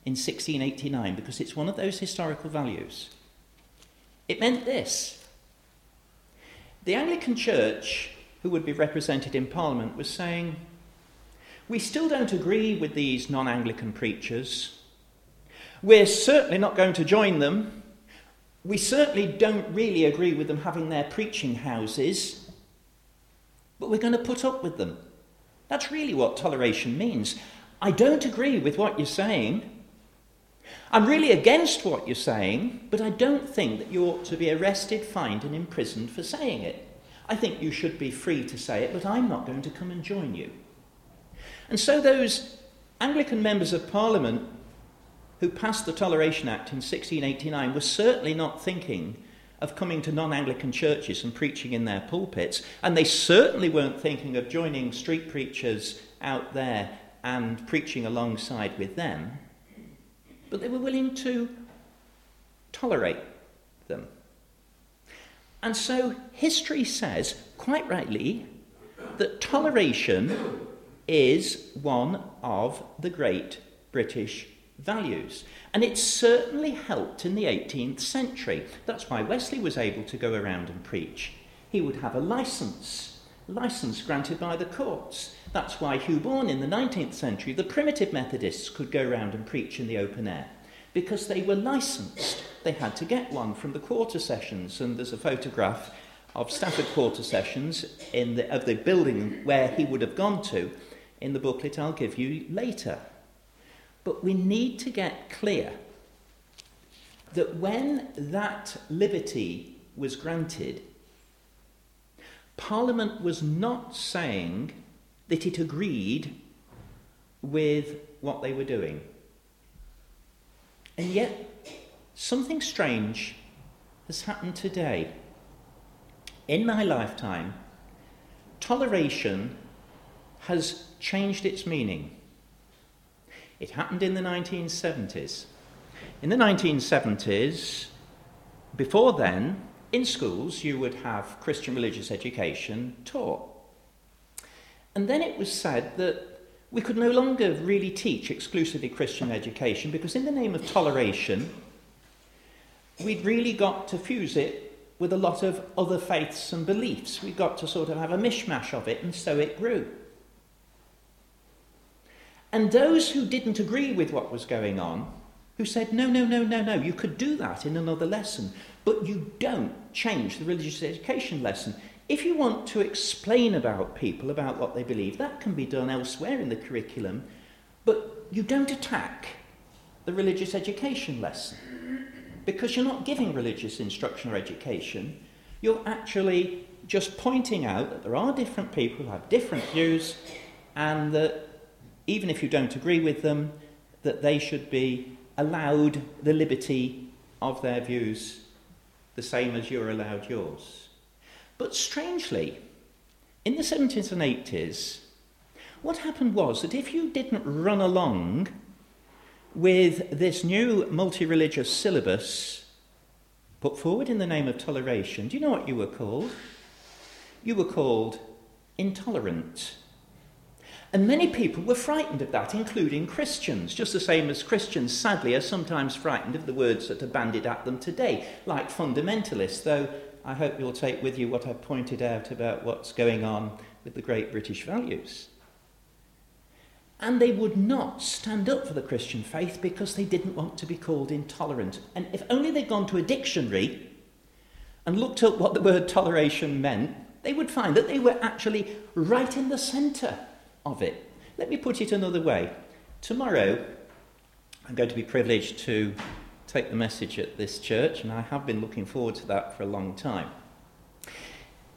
in 0.05 0.13
1689? 0.13 1.15
Because 1.15 1.39
it's 1.39 1.55
one 1.55 1.69
of 1.69 1.75
those 1.75 1.99
historical 1.99 2.49
values. 2.49 3.11
It 4.27 4.39
meant 4.39 4.65
this 4.65 5.22
the 6.85 6.95
Anglican 6.95 7.35
Church, 7.35 8.11
who 8.41 8.49
would 8.49 8.65
be 8.65 8.73
represented 8.73 9.35
in 9.35 9.47
Parliament, 9.47 9.95
was 9.95 10.09
saying, 10.09 10.55
We 11.69 11.79
still 11.79 12.09
don't 12.09 12.33
agree 12.33 12.75
with 12.75 12.93
these 12.93 13.29
non 13.29 13.47
Anglican 13.47 13.93
preachers. 13.93 14.79
We're 15.81 16.05
certainly 16.05 16.57
not 16.57 16.75
going 16.75 16.93
to 16.93 17.05
join 17.05 17.39
them. 17.39 17.83
We 18.65 18.77
certainly 18.77 19.27
don't 19.27 19.73
really 19.73 20.05
agree 20.05 20.33
with 20.33 20.47
them 20.47 20.61
having 20.61 20.89
their 20.89 21.03
preaching 21.03 21.55
houses, 21.55 22.49
but 23.79 23.89
we're 23.89 23.97
going 23.97 24.13
to 24.13 24.19
put 24.19 24.45
up 24.45 24.63
with 24.63 24.77
them. 24.77 24.97
That's 25.67 25.91
really 25.91 26.13
what 26.13 26.37
toleration 26.37 26.97
means. 26.97 27.37
I 27.81 27.91
don't 27.91 28.23
agree 28.23 28.59
with 28.59 28.77
what 28.77 28.97
you're 28.97 29.05
saying. 29.05 29.69
I'm 30.91 31.05
really 31.05 31.31
against 31.31 31.85
what 31.85 32.07
you're 32.07 32.15
saying, 32.15 32.87
but 32.91 33.01
I 33.01 33.09
don't 33.09 33.49
think 33.49 33.79
that 33.79 33.91
you 33.91 34.05
ought 34.05 34.25
to 34.25 34.37
be 34.37 34.51
arrested, 34.51 35.03
fined, 35.03 35.43
and 35.43 35.55
imprisoned 35.55 36.11
for 36.11 36.23
saying 36.23 36.61
it. 36.61 36.87
I 37.27 37.35
think 37.35 37.61
you 37.61 37.71
should 37.71 37.97
be 37.97 38.11
free 38.11 38.43
to 38.45 38.57
say 38.57 38.83
it, 38.83 38.93
but 38.93 39.05
I'm 39.05 39.27
not 39.27 39.45
going 39.45 39.61
to 39.63 39.69
come 39.69 39.91
and 39.91 40.03
join 40.03 40.35
you. 40.35 40.51
And 41.69 41.79
so 41.79 41.99
those 41.99 42.57
Anglican 43.01 43.41
members 43.41 43.73
of 43.73 43.91
Parliament 43.91 44.47
who 45.39 45.49
passed 45.49 45.85
the 45.85 45.93
Toleration 45.93 46.47
Act 46.47 46.69
in 46.71 46.77
1689 46.77 47.73
were 47.73 47.81
certainly 47.81 48.33
not 48.33 48.63
thinking 48.63 49.17
of 49.61 49.75
coming 49.75 50.01
to 50.01 50.11
non 50.11 50.33
Anglican 50.33 50.71
churches 50.71 51.23
and 51.23 51.33
preaching 51.33 51.73
in 51.73 51.85
their 51.85 52.01
pulpits, 52.01 52.61
and 52.81 52.95
they 52.95 53.03
certainly 53.03 53.69
weren't 53.69 53.99
thinking 53.99 54.37
of 54.37 54.49
joining 54.49 54.91
street 54.91 55.29
preachers 55.29 56.01
out 56.21 56.53
there 56.53 56.97
and 57.23 57.65
preaching 57.67 58.05
alongside 58.05 58.77
with 58.77 58.95
them 58.95 59.39
but 60.53 60.61
they 60.61 60.69
were 60.69 60.77
willing 60.77 61.15
to 61.15 61.49
tolerate 62.71 63.17
them. 63.87 64.05
And 65.63 65.75
so 65.75 66.15
history 66.31 66.83
says, 66.83 67.41
quite 67.57 67.89
rightly, 67.89 68.45
that 69.17 69.41
toleration 69.41 70.67
is 71.07 71.71
one 71.81 72.21
of 72.43 72.83
the 72.99 73.09
great 73.09 73.61
British 73.91 74.45
values. 74.77 75.43
And 75.73 75.83
it 75.83 75.97
certainly 75.97 76.75
helped 76.75 77.25
in 77.25 77.33
the 77.33 77.45
18th 77.45 78.01
century. 78.01 78.67
That's 78.85 79.09
why 79.09 79.23
Wesley 79.23 79.57
was 79.57 79.75
able 79.75 80.03
to 80.03 80.17
go 80.17 80.35
around 80.35 80.69
and 80.69 80.83
preach. 80.83 81.31
He 81.71 81.81
would 81.81 81.95
have 81.95 82.13
a 82.13 82.19
license, 82.19 83.21
license 83.47 84.03
granted 84.03 84.39
by 84.39 84.55
the 84.57 84.65
courts. 84.65 85.33
That's 85.53 85.79
why 85.79 85.97
Hugh 85.97 86.19
Bourne 86.19 86.49
in 86.49 86.59
the 86.59 86.65
19th 86.65 87.13
century, 87.13 87.53
the 87.53 87.63
primitive 87.63 88.11
Methodists 88.11 88.69
could 88.69 88.89
go 88.91 89.07
round 89.07 89.35
and 89.35 89.45
preach 89.45 89.79
in 89.79 89.85
the 89.87 89.99
open 89.99 90.27
air 90.27 90.47
because 90.93 91.27
they 91.27 91.43
were 91.43 91.55
licensed. 91.55 92.43
They 92.63 92.71
had 92.71 92.95
to 92.95 93.05
get 93.05 93.31
one 93.31 93.53
from 93.53 93.73
the 93.73 93.79
quarter 93.79 94.17
sessions, 94.17 94.81
and 94.81 94.97
there's 94.97 95.13
a 95.13 95.17
photograph 95.17 95.91
of 96.35 96.51
Stafford 96.51 96.87
quarter 96.95 97.21
sessions 97.21 97.85
in 98.13 98.33
the, 98.35 98.51
of 98.51 98.65
the 98.65 98.73
building 98.73 99.43
where 99.43 99.67
he 99.67 99.85
would 99.85 100.01
have 100.01 100.15
gone 100.15 100.41
to 100.41 100.71
in 101.21 101.33
the 101.33 101.39
booklet 101.39 101.77
I'll 101.77 101.93
give 101.93 102.17
you 102.17 102.47
later. 102.49 102.97
But 104.03 104.23
we 104.23 104.33
need 104.33 104.79
to 104.79 104.89
get 104.89 105.29
clear 105.29 105.73
that 107.33 107.57
when 107.57 108.07
that 108.17 108.77
liberty 108.89 109.75
was 109.95 110.15
granted, 110.15 110.81
Parliament 112.57 113.21
was 113.21 113.43
not 113.43 113.95
saying 113.95 114.82
that 115.33 115.47
it 115.47 115.57
agreed 115.57 116.39
with 117.41 117.95
what 118.21 118.43
they 118.43 118.53
were 118.53 118.63
doing. 118.63 119.01
And 120.95 121.07
yet, 121.07 121.49
something 122.13 122.61
strange 122.61 123.33
has 124.05 124.21
happened 124.21 124.55
today. 124.55 125.11
In 126.47 126.67
my 126.67 126.83
lifetime, 126.83 127.55
toleration 128.59 129.57
has 130.41 130.89
changed 130.99 131.47
its 131.47 131.65
meaning. 131.65 132.15
It 133.59 133.71
happened 133.71 134.03
in 134.03 134.13
the 134.13 134.21
1970s. 134.21 135.45
In 136.21 136.29
the 136.29 136.35
1970s, 136.35 137.87
before 138.75 139.13
then, 139.13 139.63
in 139.91 140.05
schools, 140.05 140.63
you 140.63 140.77
would 140.77 140.93
have 140.93 141.39
Christian 141.39 141.73
religious 141.73 142.11
education 142.11 142.97
taught. 143.03 143.52
And 144.95 145.07
then 145.07 145.21
it 145.21 145.37
was 145.37 145.51
said 145.51 145.97
that 145.97 146.39
we 146.71 146.81
could 146.81 146.97
no 146.97 147.11
longer 147.11 147.53
really 147.53 147.91
teach 147.91 148.31
exclusively 148.31 148.89
Christian 148.89 149.31
education 149.31 149.91
because, 149.91 150.15
in 150.15 150.25
the 150.25 150.31
name 150.31 150.55
of 150.55 150.67
toleration, 150.67 151.49
we'd 153.03 153.25
really 153.25 153.53
got 153.53 153.87
to 153.89 153.97
fuse 153.97 154.37
it 154.37 154.71
with 154.99 155.13
a 155.13 155.17
lot 155.17 155.43
of 155.43 155.63
other 155.77 155.99
faiths 155.99 156.53
and 156.53 156.65
beliefs. 156.65 157.21
We 157.21 157.31
got 157.31 157.57
to 157.59 157.67
sort 157.67 157.89
of 157.89 157.97
have 157.97 158.11
a 158.11 158.17
mishmash 158.17 158.73
of 158.73 158.87
it, 158.87 159.03
and 159.03 159.13
so 159.13 159.37
it 159.37 159.59
grew. 159.59 159.87
And 162.51 162.71
those 162.71 163.11
who 163.11 163.25
didn't 163.25 163.59
agree 163.59 163.93
with 163.93 164.11
what 164.11 164.31
was 164.31 164.45
going 164.45 164.79
on, 164.79 165.11
who 165.57 165.65
said, 165.65 165.91
no, 165.93 166.07
no, 166.07 166.25
no, 166.25 166.43
no, 166.43 166.63
no, 166.63 166.75
you 166.75 166.93
could 166.93 167.17
do 167.17 167.35
that 167.37 167.65
in 167.65 167.77
another 167.77 168.05
lesson, 168.05 168.51
but 168.85 169.05
you 169.05 169.31
don't 169.39 169.73
change 169.93 170.37
the 170.37 170.45
religious 170.45 170.81
education 170.83 171.43
lesson. 171.43 171.75
If 172.13 172.25
you 172.25 172.35
want 172.35 172.67
to 172.67 172.79
explain 172.79 173.55
about 173.55 173.95
people, 173.95 174.29
about 174.29 174.59
what 174.59 174.75
they 174.75 174.83
believe, 174.83 175.17
that 175.17 175.41
can 175.41 175.55
be 175.55 175.65
done 175.65 175.89
elsewhere 175.89 176.39
in 176.39 176.47
the 176.47 176.55
curriculum, 176.55 177.23
but 177.85 178.27
you 178.29 178.43
don't 178.43 178.69
attack 178.69 179.29
the 180.05 180.13
religious 180.13 180.53
education 180.53 181.21
lesson 181.21 181.57
because 182.45 182.75
you're 182.75 182.85
not 182.85 183.03
giving 183.03 183.33
religious 183.33 183.79
instruction 183.79 184.31
or 184.31 184.35
education. 184.35 185.25
You're 185.61 185.81
actually 185.87 186.67
just 186.85 187.17
pointing 187.17 187.65
out 187.65 187.89
that 187.89 188.03
there 188.03 188.15
are 188.15 188.31
different 188.31 188.71
people 188.71 189.05
who 189.05 189.11
have 189.11 189.27
different 189.29 189.63
views 189.71 190.15
and 190.75 191.11
that 191.13 191.49
even 192.05 192.29
if 192.29 192.43
you 192.43 192.47
don't 192.47 192.75
agree 192.75 192.99
with 192.99 193.23
them, 193.23 193.53
that 194.03 194.21
they 194.21 194.37
should 194.37 194.69
be 194.69 195.17
allowed 195.35 196.03
the 196.21 196.33
liberty 196.33 197.09
of 197.41 197.63
their 197.63 197.81
views 197.81 198.41
the 199.15 199.23
same 199.23 199.55
as 199.55 199.71
you're 199.71 199.89
allowed 199.89 200.29
yours. 200.29 200.89
But 201.63 201.73
strangely, 201.73 202.57
in 203.45 203.55
the 203.55 203.61
70s 203.61 204.11
and 204.11 204.21
80s, 204.21 204.97
what 205.81 205.99
happened 205.99 206.35
was 206.35 206.61
that 206.61 206.73
if 206.73 206.93
you 206.93 207.09
didn't 207.09 207.45
run 207.45 207.79
along 207.79 208.49
with 209.55 210.09
this 210.11 210.43
new 210.43 210.85
multi 210.91 211.25
religious 211.25 211.71
syllabus 211.71 212.65
put 213.61 213.79
forward 213.79 214.09
in 214.09 214.17
the 214.17 214.27
name 214.27 214.49
of 214.49 214.57
toleration, 214.57 215.29
do 215.29 215.37
you 215.37 215.41
know 215.41 215.51
what 215.51 215.69
you 215.69 215.77
were 215.77 215.87
called? 215.87 216.31
You 217.45 217.55
were 217.55 217.63
called 217.63 218.19
intolerant. 218.77 219.77
And 220.91 221.07
many 221.07 221.29
people 221.29 221.63
were 221.63 221.75
frightened 221.75 222.21
of 222.21 222.33
that, 222.33 222.53
including 222.53 223.07
Christians, 223.07 223.73
just 223.73 223.93
the 223.93 224.01
same 224.01 224.29
as 224.29 224.43
Christians, 224.43 224.91
sadly, 224.91 225.33
are 225.33 225.39
sometimes 225.39 225.95
frightened 225.95 226.35
of 226.35 226.45
the 226.45 226.53
words 226.53 226.89
that 226.89 227.01
are 227.01 227.07
bandied 227.07 227.45
at 227.45 227.63
them 227.63 227.79
today, 227.79 228.27
like 228.45 228.69
fundamentalists, 228.69 229.63
though 229.63 229.87
I 230.25 230.33
hope 230.33 230.59
you'll 230.59 230.73
take 230.73 231.03
with 231.03 231.17
you 231.17 231.27
what 231.27 231.45
I've 231.45 231.61
pointed 231.61 232.01
out 232.01 232.31
about 232.31 232.63
what's 232.63 232.93
going 232.93 233.23
on 233.23 233.57
with 233.83 233.93
the 233.93 234.01
great 234.01 234.31
British 234.31 234.63
values. 234.63 235.27
And 236.99 237.21
they 237.21 237.31
would 237.31 237.57
not 237.57 238.01
stand 238.01 238.49
up 238.49 238.65
for 238.65 238.73
the 238.73 238.81
Christian 238.81 239.23
faith 239.23 239.59
because 239.61 239.95
they 239.95 240.05
didn't 240.05 240.35
want 240.35 240.57
to 240.59 240.65
be 240.65 240.77
called 240.77 241.11
intolerant. 241.11 241.81
And 241.95 242.07
if 242.13 242.23
only 242.29 242.51
they'd 242.51 242.69
gone 242.69 242.87
to 242.87 242.97
a 242.97 243.01
dictionary 243.01 243.89
and 244.85 244.97
looked 244.97 245.23
up 245.23 245.37
what 245.37 245.53
the 245.53 245.61
word 245.61 245.89
toleration 245.89 246.61
meant, 246.61 246.95
they 247.23 247.33
would 247.33 247.51
find 247.51 247.75
that 247.75 247.87
they 247.87 247.99
were 247.99 248.17
actually 248.21 248.77
right 248.95 249.35
in 249.35 249.49
the 249.49 249.57
centre 249.57 250.17
of 250.65 250.81
it. 250.81 251.11
Let 251.37 251.49
me 251.49 251.57
put 251.57 251.81
it 251.81 251.91
another 251.91 252.21
way. 252.21 252.51
Tomorrow, 253.01 253.65
I'm 254.67 254.75
going 254.75 254.89
to 254.89 254.95
be 254.95 255.03
privileged 255.03 255.59
to 255.59 255.93
take 256.53 256.69
the 256.69 256.75
message 256.75 257.17
at 257.17 257.35
this 257.35 257.57
church, 257.57 258.03
and 258.03 258.11
I 258.11 258.21
have 258.21 258.45
been 258.45 258.61
looking 258.61 258.85
forward 258.85 259.15
to 259.15 259.25
that 259.25 259.57
for 259.57 259.63
a 259.63 259.65
long 259.65 259.95
time. 259.95 260.29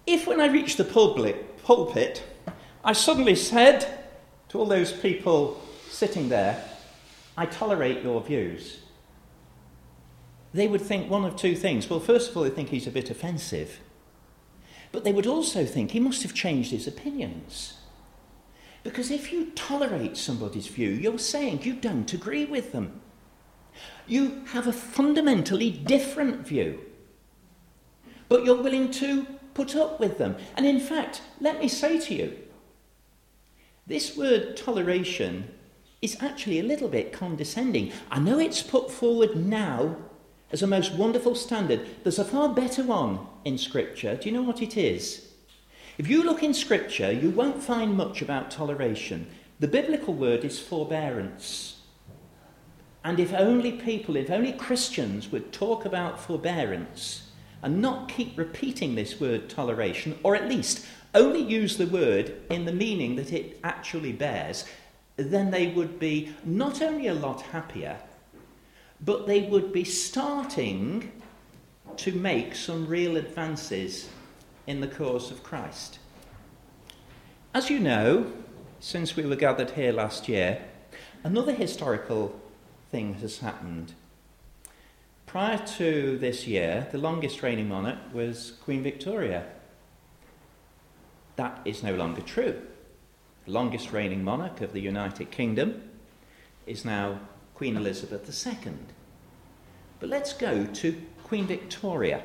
If, 0.07 0.27
when 0.27 0.39
I 0.39 0.49
reached 0.49 0.77
the 0.77 0.85
public, 0.85 1.65
pulpit, 1.65 2.23
I 2.85 2.93
suddenly 2.93 3.37
said 3.37 4.05
to 4.51 4.59
all 4.59 4.67
those 4.67 4.93
people 4.93 5.63
sitting 5.89 6.29
there, 6.29 6.63
I 7.39 7.47
tolerate 7.47 8.03
your 8.03 8.21
views, 8.21 8.81
they 10.53 10.69
would 10.69 10.83
think 10.83 11.11
one 11.11 11.25
of 11.25 11.37
two 11.37 11.57
things. 11.57 11.89
Well, 11.89 11.99
first 11.99 12.31
of 12.31 12.37
all, 12.37 12.43
they 12.43 12.51
think 12.51 12.69
he's 12.69 12.87
a 12.87 12.91
bit 12.91 13.09
offensive, 13.09 13.81
but 14.93 15.05
they 15.05 15.13
would 15.13 15.27
also 15.27 15.65
think 15.65 15.93
he 15.93 16.01
must 16.01 16.23
have 16.23 16.35
changed 16.35 16.71
his 16.71 16.87
opinions. 16.87 17.79
Because 18.85 19.11
if 19.11 19.33
you 19.33 19.53
tolerate 19.55 20.19
somebody's 20.19 20.67
view, 20.67 20.91
you're 20.91 21.19
saying 21.19 21.63
you 21.63 21.73
don't 21.73 22.13
agree 22.13 22.45
with 22.45 22.73
them. 22.73 23.01
You 24.07 24.43
have 24.49 24.67
a 24.67 24.73
fundamentally 24.73 25.71
different 25.71 26.47
view. 26.47 26.81
But 28.29 28.45
you're 28.45 28.63
willing 28.63 28.91
to 28.93 29.27
put 29.55 29.75
up 29.77 30.01
with 30.01 30.19
them. 30.19 30.37
And 30.57 30.67
in 30.67 30.81
fact, 30.81 31.23
let 31.41 31.61
me 31.61 31.69
say 31.69 31.99
to 32.01 32.15
you, 32.15 32.37
this 33.87 34.17
word 34.17 34.57
toleration 34.57 35.49
is 36.03 36.21
actually 36.21 36.61
a 36.61 36.65
little 36.65 36.89
bit 36.89 37.13
condescending. 37.13 37.93
I 38.11 38.19
know 38.19 38.39
it's 38.39 38.63
put 38.63 38.91
forward 38.91 39.37
now 39.37 39.97
as 40.53 40.63
a 40.63 40.67
most 40.67 40.93
wonderful 40.95 41.35
standard. 41.35 41.87
There's 42.03 42.19
a 42.19 42.25
far 42.25 42.49
better 42.49 42.83
one 42.83 43.21
in 43.45 43.59
Scripture. 43.59 44.17
Do 44.17 44.29
you 44.29 44.35
know 44.35 44.43
what 44.43 44.63
it 44.63 44.77
is? 44.77 45.27
If 45.99 46.09
you 46.09 46.23
look 46.23 46.43
in 46.43 46.53
Scripture, 46.53 47.11
you 47.11 47.31
won't 47.31 47.63
find 47.63 47.97
much 47.97 48.21
about 48.21 48.51
toleration. 48.51 49.27
The 49.59 49.69
biblical 49.69 50.15
word 50.15 50.45
is 50.45 50.59
forbearance. 50.59 51.76
And 53.07 53.21
if 53.21 53.33
only 53.33 53.71
people, 53.71 54.17
if 54.17 54.33
only 54.33 54.51
Christians 54.53 55.31
would 55.31 55.53
talk 55.53 55.85
about 55.85 56.21
forbearance 56.21 57.31
and 57.63 57.81
not 57.81 58.09
keep 58.09 58.37
repeating 58.37 58.97
this 58.97 59.21
word 59.21 59.49
toleration, 59.49 60.19
or 60.25 60.35
at 60.35 60.49
least 60.49 60.85
only 61.15 61.41
use 61.41 61.77
the 61.77 61.87
word 61.87 62.35
in 62.51 62.65
the 62.65 62.73
meaning 62.73 63.15
that 63.15 63.33
it 63.33 63.61
actually 63.63 64.11
bears, 64.11 64.65
then 65.15 65.53
they 65.53 65.69
would 65.69 66.01
be 66.01 66.35
not 66.45 66.83
only 66.83 67.07
a 67.07 67.15
lot 67.15 67.43
happier, 67.43 67.97
but 69.01 69.29
they 69.29 69.43
would 69.43 69.73
be 69.73 69.85
starting 69.85 71.13
to 71.99 72.11
make 72.11 72.57
some 72.57 72.89
real 72.89 73.17
advances 73.17 74.09
in 74.67 74.81
the 74.81 74.89
cause 74.89 75.31
of 75.31 75.45
Christ. 75.45 76.01
As 77.55 77.71
you 77.71 77.79
know, 77.79 78.33
since 78.81 79.15
we 79.15 79.25
were 79.25 79.37
gathered 79.37 79.71
here 79.71 79.93
last 79.93 80.29
year, 80.29 80.61
another 81.23 81.53
historical 81.53 82.41
thing 82.97 83.13
has 83.21 83.41
happened. 83.41 83.93
Prior 85.27 85.59
to 85.77 86.17
this 86.17 86.47
year, 86.47 86.89
the 86.93 86.97
longest 86.97 87.43
reigning 87.43 87.69
monarch 87.69 87.99
was 88.15 88.55
Queen 88.65 88.83
Victoria. 88.83 89.45
That 91.35 91.61
is 91.67 91.83
no 91.83 91.95
longer 91.95 92.23
true. 92.23 92.63
The 93.45 93.51
longest 93.51 93.93
reigning 93.93 94.25
monarch 94.25 94.63
of 94.63 94.73
the 94.73 94.81
United 94.81 95.31
Kingdom 95.31 95.91
is 96.67 96.87
now 96.87 97.21
Queen 97.55 97.77
Elizabeth 97.77 98.25
II. 98.47 98.73
But 100.01 100.09
let's 100.09 100.33
go 100.33 100.65
to 100.65 101.03
Queen 101.23 101.47
Victoria. 101.47 102.23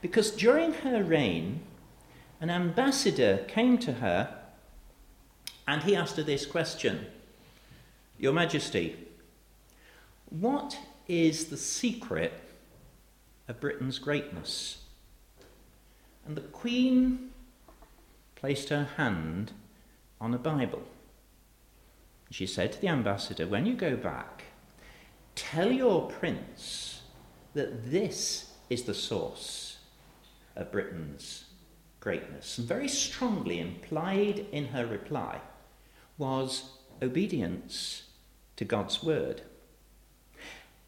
Because 0.00 0.30
during 0.30 0.72
her 0.72 1.04
reign, 1.04 1.60
an 2.40 2.48
ambassador 2.48 3.44
came 3.46 3.76
to 3.76 3.92
her 4.04 4.34
and 5.66 5.82
he 5.82 5.94
asked 5.94 6.16
her 6.16 6.22
this 6.22 6.46
question 6.46 7.08
Your 8.16 8.32
Majesty, 8.32 9.07
what 10.30 10.78
is 11.06 11.46
the 11.46 11.56
secret 11.56 12.32
of 13.46 13.60
Britain's 13.60 13.98
greatness? 13.98 14.84
And 16.26 16.36
the 16.36 16.42
Queen 16.42 17.30
placed 18.36 18.68
her 18.68 18.88
hand 18.96 19.52
on 20.20 20.34
a 20.34 20.38
Bible. 20.38 20.82
She 22.30 22.46
said 22.46 22.72
to 22.72 22.80
the 22.80 22.88
ambassador, 22.88 23.46
When 23.46 23.64
you 23.64 23.74
go 23.74 23.96
back, 23.96 24.44
tell 25.34 25.72
your 25.72 26.08
prince 26.08 27.02
that 27.54 27.90
this 27.90 28.52
is 28.68 28.82
the 28.82 28.94
source 28.94 29.78
of 30.54 30.70
Britain's 30.70 31.44
greatness. 32.00 32.58
And 32.58 32.68
very 32.68 32.88
strongly 32.88 33.60
implied 33.60 34.46
in 34.52 34.66
her 34.66 34.86
reply 34.86 35.40
was 36.18 36.70
obedience 37.00 38.02
to 38.56 38.64
God's 38.64 39.02
word. 39.02 39.42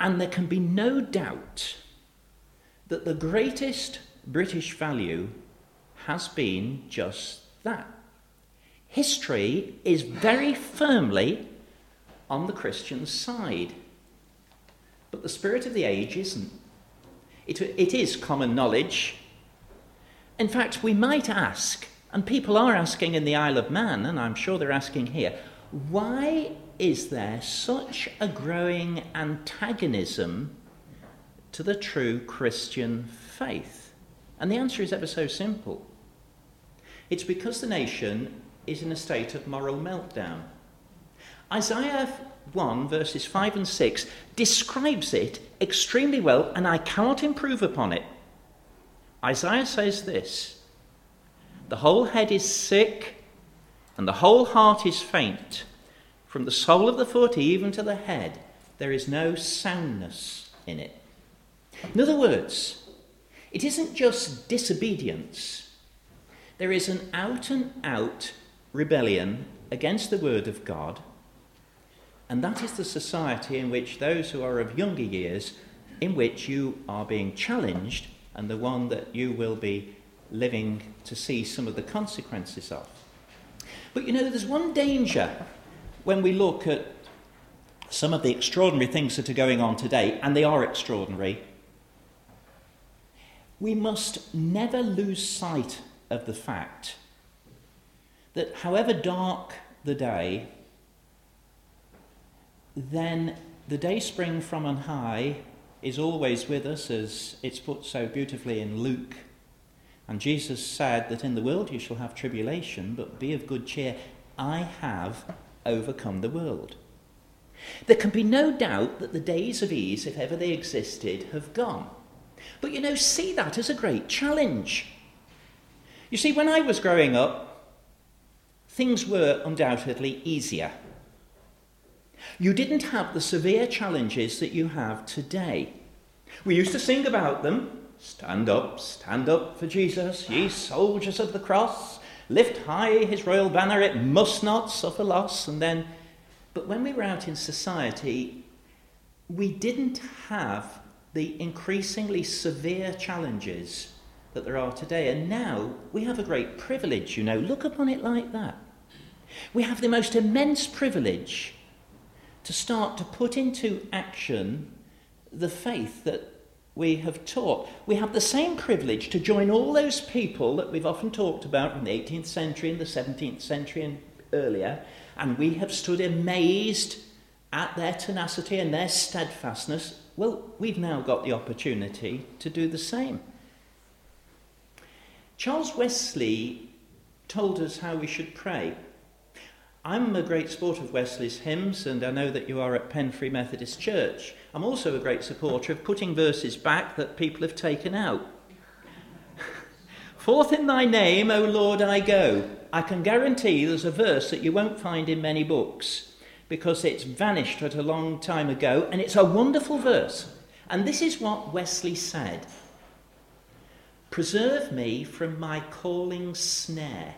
And 0.00 0.20
there 0.20 0.28
can 0.28 0.46
be 0.46 0.58
no 0.58 1.00
doubt 1.00 1.76
that 2.88 3.04
the 3.04 3.14
greatest 3.14 4.00
British 4.26 4.76
value 4.76 5.28
has 6.06 6.26
been 6.26 6.84
just 6.88 7.62
that. 7.62 7.86
History 8.88 9.76
is 9.84 10.02
very 10.02 10.54
firmly 10.54 11.46
on 12.28 12.46
the 12.46 12.52
Christian 12.52 13.06
side. 13.06 13.74
But 15.12 15.22
the 15.22 15.28
spirit 15.28 15.66
of 15.66 15.74
the 15.74 15.84
age 15.84 16.16
isn't. 16.16 16.50
It, 17.46 17.60
it 17.60 17.94
is 17.94 18.16
common 18.16 18.54
knowledge 18.54 19.20
in 20.40 20.48
fact, 20.48 20.82
we 20.82 20.94
might 20.94 21.28
ask, 21.28 21.86
and 22.12 22.24
people 22.24 22.56
are 22.56 22.74
asking 22.74 23.14
in 23.14 23.26
the 23.26 23.36
Isle 23.36 23.58
of 23.58 23.70
Man, 23.70 24.06
and 24.06 24.18
I'm 24.18 24.34
sure 24.34 24.56
they're 24.56 24.72
asking 24.72 25.08
here, 25.08 25.38
why 25.90 26.52
is 26.80 27.10
there 27.10 27.42
such 27.42 28.08
a 28.20 28.26
growing 28.26 29.02
antagonism 29.14 30.56
to 31.52 31.62
the 31.62 31.74
true 31.74 32.18
Christian 32.20 33.04
faith? 33.04 33.92
And 34.38 34.50
the 34.50 34.56
answer 34.56 34.82
is 34.82 34.90
ever 34.90 35.06
so 35.06 35.26
simple. 35.26 35.86
It's 37.10 37.22
because 37.22 37.60
the 37.60 37.66
nation 37.66 38.40
is 38.66 38.82
in 38.82 38.90
a 38.90 38.96
state 38.96 39.34
of 39.34 39.46
moral 39.46 39.76
meltdown. 39.76 40.40
Isaiah 41.52 42.08
1, 42.54 42.88
verses 42.88 43.26
5 43.26 43.56
and 43.56 43.68
6, 43.68 44.06
describes 44.34 45.12
it 45.12 45.38
extremely 45.60 46.20
well, 46.20 46.50
and 46.56 46.66
I 46.66 46.78
cannot 46.78 47.22
improve 47.22 47.60
upon 47.60 47.92
it. 47.92 48.04
Isaiah 49.22 49.66
says 49.66 50.06
this 50.06 50.62
The 51.68 51.76
whole 51.76 52.04
head 52.04 52.32
is 52.32 52.50
sick, 52.50 53.22
and 53.98 54.08
the 54.08 54.14
whole 54.14 54.46
heart 54.46 54.86
is 54.86 55.02
faint. 55.02 55.64
From 56.30 56.44
the 56.44 56.52
sole 56.52 56.88
of 56.88 56.96
the 56.96 57.04
foot 57.04 57.36
even 57.36 57.72
to 57.72 57.82
the 57.82 57.96
head, 57.96 58.38
there 58.78 58.92
is 58.92 59.08
no 59.08 59.34
soundness 59.34 60.50
in 60.64 60.78
it. 60.78 60.96
In 61.92 62.00
other 62.00 62.16
words, 62.16 62.88
it 63.50 63.64
isn't 63.64 63.96
just 63.96 64.48
disobedience, 64.48 65.70
there 66.58 66.70
is 66.70 66.88
an 66.88 67.10
out 67.12 67.50
and 67.50 67.72
out 67.82 68.32
rebellion 68.72 69.46
against 69.72 70.10
the 70.10 70.18
word 70.18 70.46
of 70.46 70.64
God, 70.64 71.02
and 72.28 72.44
that 72.44 72.62
is 72.62 72.74
the 72.74 72.84
society 72.84 73.58
in 73.58 73.68
which 73.68 73.98
those 73.98 74.30
who 74.30 74.40
are 74.40 74.60
of 74.60 74.78
younger 74.78 75.02
years, 75.02 75.54
in 76.00 76.14
which 76.14 76.48
you 76.48 76.78
are 76.88 77.04
being 77.04 77.34
challenged, 77.34 78.06
and 78.36 78.48
the 78.48 78.56
one 78.56 78.88
that 78.90 79.12
you 79.12 79.32
will 79.32 79.56
be 79.56 79.96
living 80.30 80.94
to 81.06 81.16
see 81.16 81.42
some 81.42 81.66
of 81.66 81.74
the 81.74 81.82
consequences 81.82 82.70
of. 82.70 82.88
But 83.94 84.04
you 84.06 84.12
know, 84.12 84.30
there's 84.30 84.46
one 84.46 84.72
danger 84.72 85.44
when 86.04 86.22
we 86.22 86.32
look 86.32 86.66
at 86.66 86.86
some 87.90 88.14
of 88.14 88.22
the 88.22 88.30
extraordinary 88.30 88.86
things 88.86 89.16
that 89.16 89.28
are 89.28 89.34
going 89.34 89.60
on 89.60 89.76
today, 89.76 90.18
and 90.22 90.36
they 90.36 90.44
are 90.44 90.64
extraordinary, 90.64 91.42
we 93.58 93.74
must 93.74 94.32
never 94.34 94.80
lose 94.80 95.28
sight 95.28 95.80
of 96.08 96.26
the 96.26 96.34
fact 96.34 96.96
that 98.34 98.54
however 98.56 98.92
dark 98.92 99.54
the 99.84 99.94
day, 99.94 100.48
then 102.76 103.36
the 103.68 103.76
day 103.76 104.00
spring 104.00 104.40
from 104.40 104.64
on 104.64 104.76
high 104.76 105.36
is 105.82 105.98
always 105.98 106.48
with 106.48 106.64
us, 106.66 106.90
as 106.90 107.36
it's 107.42 107.58
put 107.58 107.84
so 107.84 108.06
beautifully 108.06 108.60
in 108.60 108.82
Luke. 108.82 109.16
And 110.06 110.20
Jesus 110.20 110.64
said 110.64 111.08
that 111.08 111.24
in 111.24 111.34
the 111.34 111.42
world 111.42 111.70
you 111.70 111.78
shall 111.78 111.96
have 111.96 112.14
tribulation, 112.14 112.94
but 112.94 113.18
be 113.18 113.32
of 113.32 113.46
good 113.46 113.66
cheer. 113.66 113.96
I 114.38 114.58
have 114.80 115.24
overcome 115.66 116.20
the 116.20 116.30
world. 116.30 116.76
There 117.86 117.96
can 117.96 118.10
be 118.10 118.22
no 118.22 118.52
doubt 118.52 119.00
that 119.00 119.12
the 119.12 119.20
days 119.20 119.62
of 119.62 119.72
ease, 119.72 120.06
if 120.06 120.18
ever 120.18 120.36
they 120.36 120.50
existed, 120.50 121.24
have 121.32 121.52
gone. 121.52 121.90
But 122.60 122.72
you 122.72 122.80
know, 122.80 122.94
see 122.94 123.34
that 123.34 123.58
as 123.58 123.68
a 123.68 123.74
great 123.74 124.08
challenge. 124.08 124.86
You 126.08 126.16
see, 126.16 126.32
when 126.32 126.48
I 126.48 126.60
was 126.60 126.80
growing 126.80 127.14
up, 127.14 127.72
things 128.68 129.06
were 129.06 129.42
undoubtedly 129.44 130.22
easier. 130.24 130.72
You 132.38 132.54
didn't 132.54 132.84
have 132.84 133.12
the 133.12 133.20
severe 133.20 133.66
challenges 133.66 134.40
that 134.40 134.52
you 134.52 134.68
have 134.68 135.04
today. 135.04 135.74
We 136.44 136.54
used 136.54 136.72
to 136.72 136.78
sing 136.78 137.06
about 137.06 137.42
them 137.42 137.80
Stand 138.02 138.48
up, 138.48 138.80
stand 138.80 139.28
up 139.28 139.58
for 139.58 139.66
Jesus, 139.66 140.30
ye 140.30 140.48
soldiers 140.48 141.20
of 141.20 141.34
the 141.34 141.38
cross. 141.38 141.99
Lift 142.30 142.58
high 142.58 143.04
his 143.04 143.26
royal 143.26 143.50
banner, 143.50 143.80
it 143.80 143.96
must 143.96 144.44
not 144.44 144.70
suffer 144.70 145.02
loss. 145.02 145.48
And 145.48 145.60
then, 145.60 145.84
but 146.54 146.68
when 146.68 146.84
we 146.84 146.92
were 146.92 147.02
out 147.02 147.26
in 147.26 147.34
society, 147.34 148.44
we 149.28 149.52
didn't 149.52 150.00
have 150.28 150.80
the 151.12 151.40
increasingly 151.42 152.22
severe 152.22 152.92
challenges 152.92 153.94
that 154.32 154.44
there 154.44 154.56
are 154.56 154.70
today. 154.70 155.08
And 155.08 155.28
now 155.28 155.74
we 155.92 156.04
have 156.04 156.20
a 156.20 156.22
great 156.22 156.56
privilege, 156.56 157.18
you 157.18 157.24
know. 157.24 157.36
Look 157.36 157.64
upon 157.64 157.88
it 157.88 158.00
like 158.00 158.30
that. 158.30 158.56
We 159.52 159.64
have 159.64 159.80
the 159.80 159.88
most 159.88 160.14
immense 160.14 160.68
privilege 160.68 161.54
to 162.44 162.52
start 162.52 162.96
to 162.98 163.04
put 163.04 163.36
into 163.36 163.88
action 163.92 164.70
the 165.32 165.48
faith 165.48 166.04
that 166.04 166.39
we 166.74 166.96
have 166.96 167.24
taught. 167.24 167.68
We 167.86 167.96
have 167.96 168.12
the 168.12 168.20
same 168.20 168.56
privilege 168.56 169.10
to 169.10 169.18
join 169.18 169.50
all 169.50 169.72
those 169.72 170.00
people 170.00 170.56
that 170.56 170.72
we've 170.72 170.86
often 170.86 171.10
talked 171.10 171.44
about 171.44 171.76
in 171.76 171.84
the 171.84 171.90
18th 171.90 172.26
century 172.26 172.70
and 172.70 172.78
the 172.78 172.84
17th 172.84 173.40
century 173.40 173.82
and 173.82 173.98
earlier, 174.32 174.84
and 175.16 175.36
we 175.36 175.54
have 175.54 175.72
stood 175.72 176.00
amazed 176.00 176.98
at 177.52 177.74
their 177.76 177.92
tenacity 177.92 178.58
and 178.58 178.72
their 178.72 178.88
steadfastness 178.88 180.00
well, 180.20 180.50
we've 180.58 180.76
now 180.76 181.00
got 181.00 181.24
the 181.24 181.32
opportunity 181.32 182.26
to 182.40 182.50
do 182.50 182.68
the 182.68 182.76
same. 182.76 183.20
Charles 185.38 185.74
Wesley 185.74 186.68
told 187.26 187.58
us 187.58 187.78
how 187.78 187.96
we 187.96 188.06
should 188.06 188.34
pray. 188.34 188.76
I'm 189.82 190.14
a 190.14 190.22
great 190.22 190.50
supporter 190.50 190.82
of 190.82 190.92
Wesley's 190.92 191.38
hymns, 191.38 191.86
and 191.86 192.04
I 192.04 192.10
know 192.10 192.30
that 192.30 192.50
you 192.50 192.60
are 192.60 192.74
at 192.74 192.90
Penn 192.90 193.12
Free 193.12 193.30
Methodist 193.30 193.80
Church. 193.80 194.34
I'm 194.52 194.64
also 194.64 194.96
a 194.96 195.00
great 195.00 195.22
supporter 195.22 195.72
of 195.72 195.84
putting 195.84 196.14
verses 196.14 196.56
back 196.56 196.96
that 196.96 197.16
people 197.16 197.42
have 197.42 197.54
taken 197.54 197.94
out. 197.94 198.26
Forth 200.16 200.52
in 200.52 200.66
thy 200.66 200.84
name, 200.84 201.30
O 201.30 201.44
Lord, 201.44 201.80
I 201.80 202.00
go. 202.00 202.48
I 202.72 202.82
can 202.82 203.02
guarantee 203.02 203.64
there's 203.64 203.84
a 203.84 203.90
verse 203.90 204.30
that 204.30 204.42
you 204.42 204.52
won't 204.52 204.78
find 204.78 205.08
in 205.08 205.22
many 205.22 205.44
books 205.44 206.12
because 206.48 206.84
it's 206.84 207.04
vanished 207.04 207.62
at 207.62 207.76
a 207.76 207.82
long 207.82 208.18
time 208.18 208.50
ago, 208.50 208.88
and 208.90 209.00
it's 209.00 209.16
a 209.16 209.24
wonderful 209.24 209.78
verse. 209.78 210.34
And 210.68 210.86
this 210.86 211.00
is 211.00 211.20
what 211.20 211.52
Wesley 211.52 211.94
said 211.94 212.46
Preserve 214.10 214.72
me 214.72 215.04
from 215.04 215.38
my 215.38 215.60
calling 215.70 216.34
snare, 216.34 217.14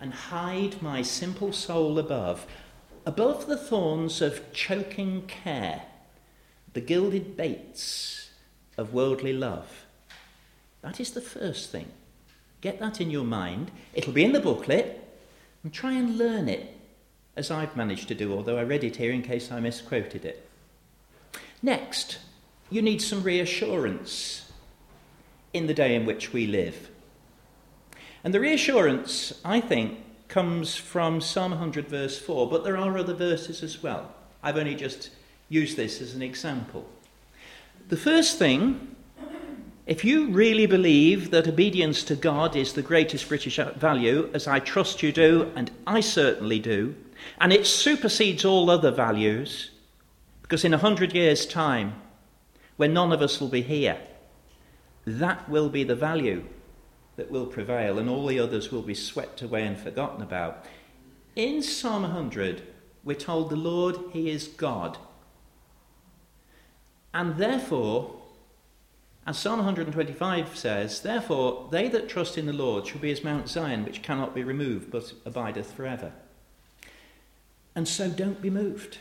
and 0.00 0.14
hide 0.14 0.80
my 0.80 1.02
simple 1.02 1.52
soul 1.52 1.98
above, 1.98 2.46
above 3.04 3.48
the 3.48 3.56
thorns 3.56 4.22
of 4.22 4.52
choking 4.52 5.22
care, 5.26 5.82
the 6.76 6.80
gilded 6.82 7.38
baits 7.38 8.28
of 8.76 8.92
worldly 8.92 9.32
love. 9.32 9.86
That 10.82 11.00
is 11.00 11.12
the 11.12 11.22
first 11.22 11.72
thing. 11.72 11.90
Get 12.60 12.80
that 12.80 13.00
in 13.00 13.10
your 13.10 13.24
mind. 13.24 13.70
It'll 13.94 14.12
be 14.12 14.24
in 14.24 14.32
the 14.34 14.40
booklet, 14.40 15.02
and 15.62 15.72
try 15.72 15.92
and 15.92 16.18
learn 16.18 16.50
it 16.50 16.76
as 17.34 17.50
I've 17.50 17.76
managed 17.76 18.08
to 18.08 18.14
do, 18.14 18.34
although 18.34 18.58
I 18.58 18.62
read 18.62 18.84
it 18.84 18.96
here 18.96 19.10
in 19.10 19.22
case 19.22 19.50
I 19.50 19.58
misquoted 19.58 20.26
it. 20.26 20.46
Next, 21.62 22.18
you 22.68 22.82
need 22.82 23.00
some 23.00 23.22
reassurance 23.22 24.52
in 25.54 25.68
the 25.68 25.72
day 25.72 25.94
in 25.94 26.04
which 26.04 26.34
we 26.34 26.46
live. 26.46 26.90
And 28.22 28.34
the 28.34 28.40
reassurance, 28.40 29.40
I 29.46 29.62
think, 29.62 29.98
comes 30.28 30.76
from 30.76 31.22
Psalm 31.22 31.52
100, 31.52 31.88
verse 31.88 32.18
4, 32.18 32.50
but 32.50 32.64
there 32.64 32.76
are 32.76 32.98
other 32.98 33.14
verses 33.14 33.62
as 33.62 33.82
well. 33.82 34.12
I've 34.42 34.58
only 34.58 34.74
just 34.74 35.08
used 35.48 35.76
this 35.76 36.00
as 36.00 36.14
an 36.14 36.22
example. 36.22 36.88
The 37.88 37.96
first 37.96 38.38
thing, 38.38 38.96
if 39.86 40.04
you 40.04 40.30
really 40.30 40.66
believe 40.66 41.30
that 41.30 41.46
obedience 41.46 42.02
to 42.04 42.16
God 42.16 42.56
is 42.56 42.72
the 42.72 42.82
greatest 42.82 43.28
British 43.28 43.58
value, 43.76 44.28
as 44.34 44.48
I 44.48 44.58
trust 44.58 45.02
you 45.02 45.12
do, 45.12 45.52
and 45.54 45.70
I 45.86 46.00
certainly 46.00 46.58
do, 46.58 46.96
and 47.40 47.52
it 47.52 47.66
supersedes 47.66 48.44
all 48.44 48.70
other 48.70 48.90
values 48.90 49.70
because 50.42 50.64
in 50.64 50.74
a 50.74 50.78
hundred 50.78 51.12
years' 51.12 51.44
time, 51.44 51.94
when 52.76 52.92
none 52.92 53.12
of 53.12 53.20
us 53.20 53.40
will 53.40 53.48
be 53.48 53.62
here, 53.62 53.98
that 55.04 55.48
will 55.48 55.68
be 55.68 55.82
the 55.82 55.96
value 55.96 56.44
that 57.16 57.30
will 57.30 57.46
prevail, 57.46 57.98
and 57.98 58.08
all 58.08 58.26
the 58.26 58.38
others 58.38 58.70
will 58.70 58.82
be 58.82 58.94
swept 58.94 59.42
away 59.42 59.66
and 59.66 59.76
forgotten 59.78 60.22
about. 60.22 60.64
In 61.34 61.62
Psalm 61.62 62.02
100, 62.02 62.62
we're 63.02 63.14
told 63.14 63.50
the 63.50 63.56
Lord, 63.56 63.96
He 64.12 64.30
is 64.30 64.46
God. 64.46 64.98
And 67.16 67.38
therefore, 67.38 68.14
as 69.26 69.38
Psalm 69.38 69.60
125 69.60 70.54
says, 70.54 71.00
therefore, 71.00 71.66
they 71.70 71.88
that 71.88 72.10
trust 72.10 72.36
in 72.36 72.44
the 72.44 72.52
Lord 72.52 72.86
shall 72.86 73.00
be 73.00 73.10
as 73.10 73.24
Mount 73.24 73.48
Zion, 73.48 73.86
which 73.86 74.02
cannot 74.02 74.34
be 74.34 74.44
removed, 74.44 74.90
but 74.90 75.14
abideth 75.24 75.72
forever. 75.72 76.12
And 77.74 77.88
so 77.88 78.10
don't 78.10 78.42
be 78.42 78.50
moved 78.50 78.98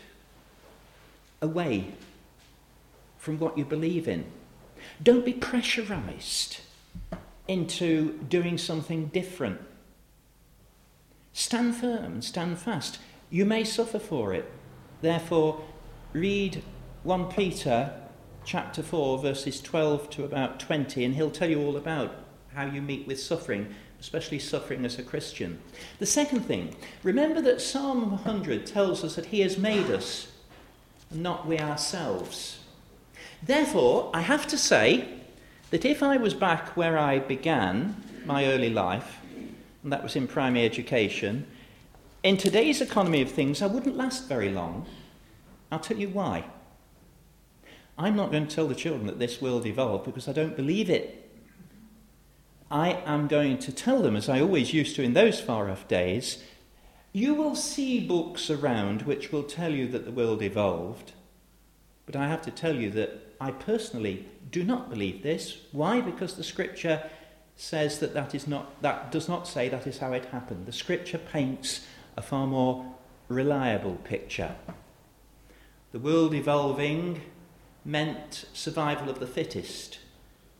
away 1.41 1.91
from 3.17 3.37
what 3.37 3.57
you 3.57 3.65
believe 3.65 4.07
in. 4.07 4.23
Don't 5.03 5.25
be 5.25 5.33
pressurized 5.33 6.61
into 7.49 8.13
doing 8.29 8.57
something 8.57 9.07
different. 9.07 9.59
Stand 11.33 11.75
firm, 11.75 12.21
stand 12.21 12.59
fast. 12.59 12.97
You 13.29 13.43
may 13.43 13.65
suffer 13.65 13.99
for 13.99 14.33
it. 14.33 14.49
Therefore, 15.01 15.65
read 16.13 16.63
1 17.03 17.25
Peter 17.33 17.91
chapter 18.45 18.83
4, 18.83 19.19
verses 19.19 19.59
12 19.61 20.09
to 20.11 20.23
about 20.23 20.59
20, 20.59 21.03
and 21.03 21.15
he'll 21.15 21.31
tell 21.31 21.49
you 21.49 21.61
all 21.61 21.77
about 21.77 22.13
how 22.53 22.65
you 22.65 22.81
meet 22.81 23.05
with 23.05 23.19
suffering 23.19 23.73
especially 24.05 24.37
suffering 24.37 24.85
as 24.85 24.99
a 24.99 25.03
Christian. 25.03 25.59
The 25.97 26.05
second 26.05 26.41
thing, 26.41 26.75
remember 27.01 27.41
that 27.41 27.59
Psalm 27.59 28.11
100 28.11 28.65
tells 28.65 29.03
us 29.03 29.15
that 29.15 29.27
He 29.27 29.41
has 29.41 29.57
made 29.57 29.89
us, 29.89 30.31
not 31.09 31.47
we 31.47 31.57
ourselves. 31.57 32.59
Therefore, 33.41 34.11
I 34.13 34.21
have 34.21 34.45
to 34.47 34.59
say 34.59 35.09
that 35.71 35.85
if 35.85 36.03
I 36.03 36.17
was 36.17 36.35
back 36.35 36.77
where 36.77 36.99
I 36.99 37.17
began 37.17 37.95
my 38.25 38.45
early 38.45 38.69
life, 38.69 39.17
and 39.81 39.91
that 39.91 40.03
was 40.03 40.15
in 40.15 40.27
primary 40.27 40.65
education, 40.65 41.47
in 42.21 42.37
today's 42.37 42.81
economy 42.81 43.23
of 43.23 43.31
things, 43.31 43.63
I 43.63 43.65
wouldn't 43.65 43.97
last 43.97 44.27
very 44.27 44.49
long. 44.49 44.85
I'll 45.71 45.79
tell 45.79 45.97
you 45.97 46.09
why. 46.09 46.45
I'm 47.97 48.15
not 48.15 48.31
going 48.31 48.47
to 48.47 48.55
tell 48.55 48.67
the 48.67 48.75
children 48.75 49.07
that 49.07 49.19
this 49.19 49.41
world 49.41 49.65
evolved 49.65 50.05
because 50.05 50.27
I 50.27 50.33
don't 50.33 50.55
believe 50.55 50.89
it. 50.89 51.21
I 52.69 53.01
am 53.05 53.27
going 53.27 53.57
to 53.59 53.71
tell 53.71 54.01
them, 54.01 54.15
as 54.15 54.27
I 54.27 54.41
always 54.41 54.73
used 54.73 54.95
to 54.95 55.03
in 55.03 55.13
those 55.13 55.39
far 55.39 55.69
off 55.69 55.87
days, 55.87 56.43
you 57.13 57.33
will 57.33 57.55
see 57.55 58.05
books 58.05 58.49
around 58.49 59.03
which 59.03 59.31
will 59.31 59.43
tell 59.43 59.71
you 59.71 59.87
that 59.87 60.03
the 60.03 60.11
world 60.11 60.41
evolved. 60.41 61.13
But 62.05 62.15
I 62.15 62.27
have 62.27 62.41
to 62.41 62.51
tell 62.51 62.75
you 62.75 62.89
that 62.91 63.35
I 63.39 63.51
personally 63.51 64.27
do 64.51 64.63
not 64.63 64.89
believe 64.89 65.23
this. 65.23 65.57
Why? 65.71 66.01
Because 66.01 66.35
the 66.35 66.43
scripture 66.43 67.09
says 67.55 67.99
that 67.99 68.13
that, 68.13 68.35
is 68.35 68.47
not, 68.47 68.81
that 68.81 69.11
does 69.11 69.29
not 69.29 69.47
say 69.47 69.69
that 69.69 69.87
is 69.87 69.99
how 69.99 70.11
it 70.11 70.25
happened. 70.25 70.65
The 70.65 70.73
scripture 70.73 71.17
paints 71.17 71.85
a 72.17 72.21
far 72.21 72.47
more 72.47 72.93
reliable 73.29 73.95
picture. 74.03 74.55
The 75.93 75.99
world 75.99 76.33
evolving 76.33 77.21
meant 77.85 78.45
survival 78.51 79.09
of 79.09 79.19
the 79.19 79.27
fittest, 79.27 79.99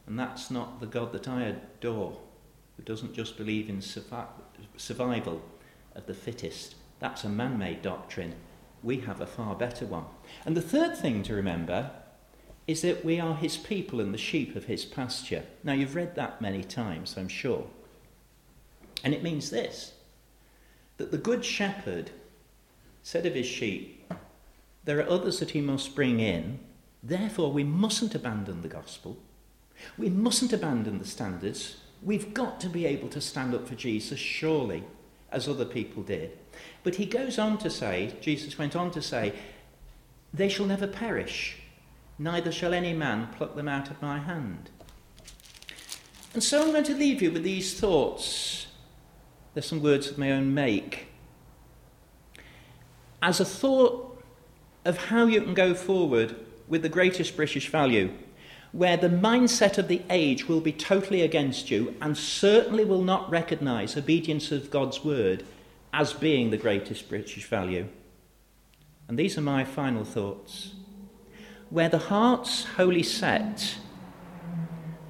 and 0.06 0.18
that's 0.18 0.52
not 0.52 0.80
the 0.80 0.86
God 0.86 1.12
that 1.12 1.28
I 1.28 1.44
adore, 1.44 2.18
who 2.78 2.84
doesn't 2.84 3.14
just 3.14 3.36
believe 3.36 3.68
in 3.68 3.82
survival 3.82 5.42
of 5.96 6.06
the 6.06 6.14
fittest. 6.14 6.76
That's 7.00 7.24
a 7.24 7.30
man 7.30 7.58
made 7.58 7.82
doctrine. 7.82 8.36
We 8.84 8.98
have 9.02 9.20
a 9.20 9.26
far 9.26 9.56
better 9.56 9.86
one. 9.88 10.06
And 10.46 10.56
the 10.56 10.62
third 10.62 10.96
thing 10.96 11.24
to 11.24 11.34
remember 11.34 11.90
is 12.68 12.82
that 12.82 13.04
we 13.04 13.20
are 13.20 13.36
his 13.36 13.58
people 13.58 14.00
and 14.00 14.14
the 14.14 14.20
sheep 14.20 14.56
of 14.56 14.66
his 14.66 14.86
pasture. 14.86 15.44
Now, 15.64 15.74
you've 15.74 15.96
read 15.96 16.16
that 16.16 16.42
many 16.42 16.64
times, 16.64 17.18
I'm 17.18 17.28
sure. 17.28 17.66
And 19.04 19.14
it 19.14 19.24
means 19.24 19.50
this 19.50 19.94
that 20.98 21.12
the 21.12 21.18
good 21.18 21.44
shepherd 21.44 22.12
said 23.04 23.26
of 23.26 23.36
his 23.36 23.46
sheep, 23.46 24.12
There 24.86 25.00
are 25.00 25.10
others 25.10 25.40
that 25.40 25.52
he 25.52 25.62
must 25.62 25.94
bring 25.94 26.20
in, 26.20 26.60
therefore, 27.06 27.52
we 27.52 27.64
mustn't 27.64 28.16
abandon 28.16 28.62
the 28.62 28.68
gospel. 28.68 29.18
We 29.98 30.10
mustn't 30.10 30.54
abandon 30.54 31.00
the 31.00 31.06
standards. 31.06 31.78
We've 32.02 32.34
got 32.34 32.60
to 32.62 32.70
be 32.70 32.86
able 32.86 33.10
to 33.10 33.22
stand 33.22 33.54
up 33.54 33.68
for 33.68 33.76
Jesus, 33.76 34.20
surely, 34.20 34.84
as 35.32 35.48
other 35.48 35.66
people 35.66 36.04
did. 36.04 36.38
But 36.84 36.96
he 36.96 37.06
goes 37.06 37.40
on 37.40 37.58
to 37.60 37.70
say, 37.70 38.14
Jesus 38.22 38.58
went 38.58 38.76
on 38.76 38.92
to 38.92 39.02
say, 39.02 39.34
They 40.34 40.50
shall 40.50 40.66
never 40.66 40.88
perish 40.88 41.58
neither 42.18 42.52
shall 42.52 42.74
any 42.74 42.94
man 42.94 43.28
pluck 43.28 43.56
them 43.56 43.68
out 43.68 43.90
of 43.90 44.02
my 44.02 44.20
hand. 44.20 44.70
And 46.34 46.44
so 46.44 46.62
I'm 46.62 46.72
going 46.72 46.84
to 46.86 46.96
leave 46.96 47.22
you 47.22 47.32
with 47.32 47.44
these 47.44 47.80
thoughts. 47.80 48.68
There's 49.54 49.66
some 49.66 49.82
words 49.82 50.10
of 50.10 50.18
my 50.18 50.32
own 50.32 50.54
make. 50.54 51.08
As 53.22 53.40
a 53.40 53.46
thought 53.46 54.24
of 54.84 54.98
how 55.06 55.26
you 55.26 55.42
can 55.42 55.54
go 55.54 55.74
forward 55.74 56.36
with 56.68 56.82
the 56.82 56.90
greatest 56.90 57.36
British 57.36 57.70
value, 57.70 58.12
where 58.72 58.98
the 58.98 59.10
mindset 59.10 59.78
of 59.78 59.88
the 59.88 60.02
age 60.10 60.48
will 60.48 60.62
be 60.62 60.72
totally 60.72 61.22
against 61.22 61.72
you 61.72 61.96
and 62.02 62.18
certainly 62.18 62.84
will 62.84 63.04
not 63.04 63.30
recognize 63.30 63.96
obedience 63.96 64.52
of 64.52 64.72
God's 64.72 65.04
word 65.04 65.46
as 65.94 66.12
being 66.12 66.50
the 66.50 66.58
greatest 66.58 67.08
British 67.08 67.46
value. 67.46 67.88
And 69.08 69.18
these 69.18 69.38
are 69.38 69.42
my 69.42 69.64
final 69.64 70.04
thoughts 70.04 70.74
where 71.70 71.90
the 71.90 71.98
heart's 71.98 72.64
wholly 72.64 73.04
set 73.04 73.78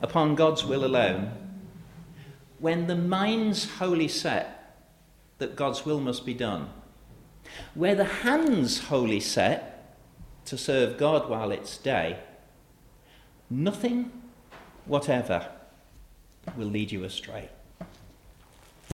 upon 0.02 0.36
God's 0.36 0.64
will 0.64 0.86
alone, 0.86 1.32
when 2.60 2.88
the 2.88 2.96
mind's 2.96 3.70
wholly 3.78 4.08
set 4.08 4.78
that 5.38 5.56
God's 5.56 5.86
will 5.86 6.00
must 6.00 6.26
be 6.26 6.34
done, 6.34 6.70
where 7.74 7.96
the 7.96 8.06
hand's 8.06 8.80
wholly 8.80 9.20
set 9.20 9.75
to 10.46 10.58
serve 10.58 10.98
God 10.98 11.30
while 11.30 11.52
it's 11.52 11.78
day, 11.78 12.20
nothing 13.50 14.12
whatever 14.86 15.50
will 16.56 16.68
lead 16.68 16.92
you 16.92 17.04
astray. 17.04 17.50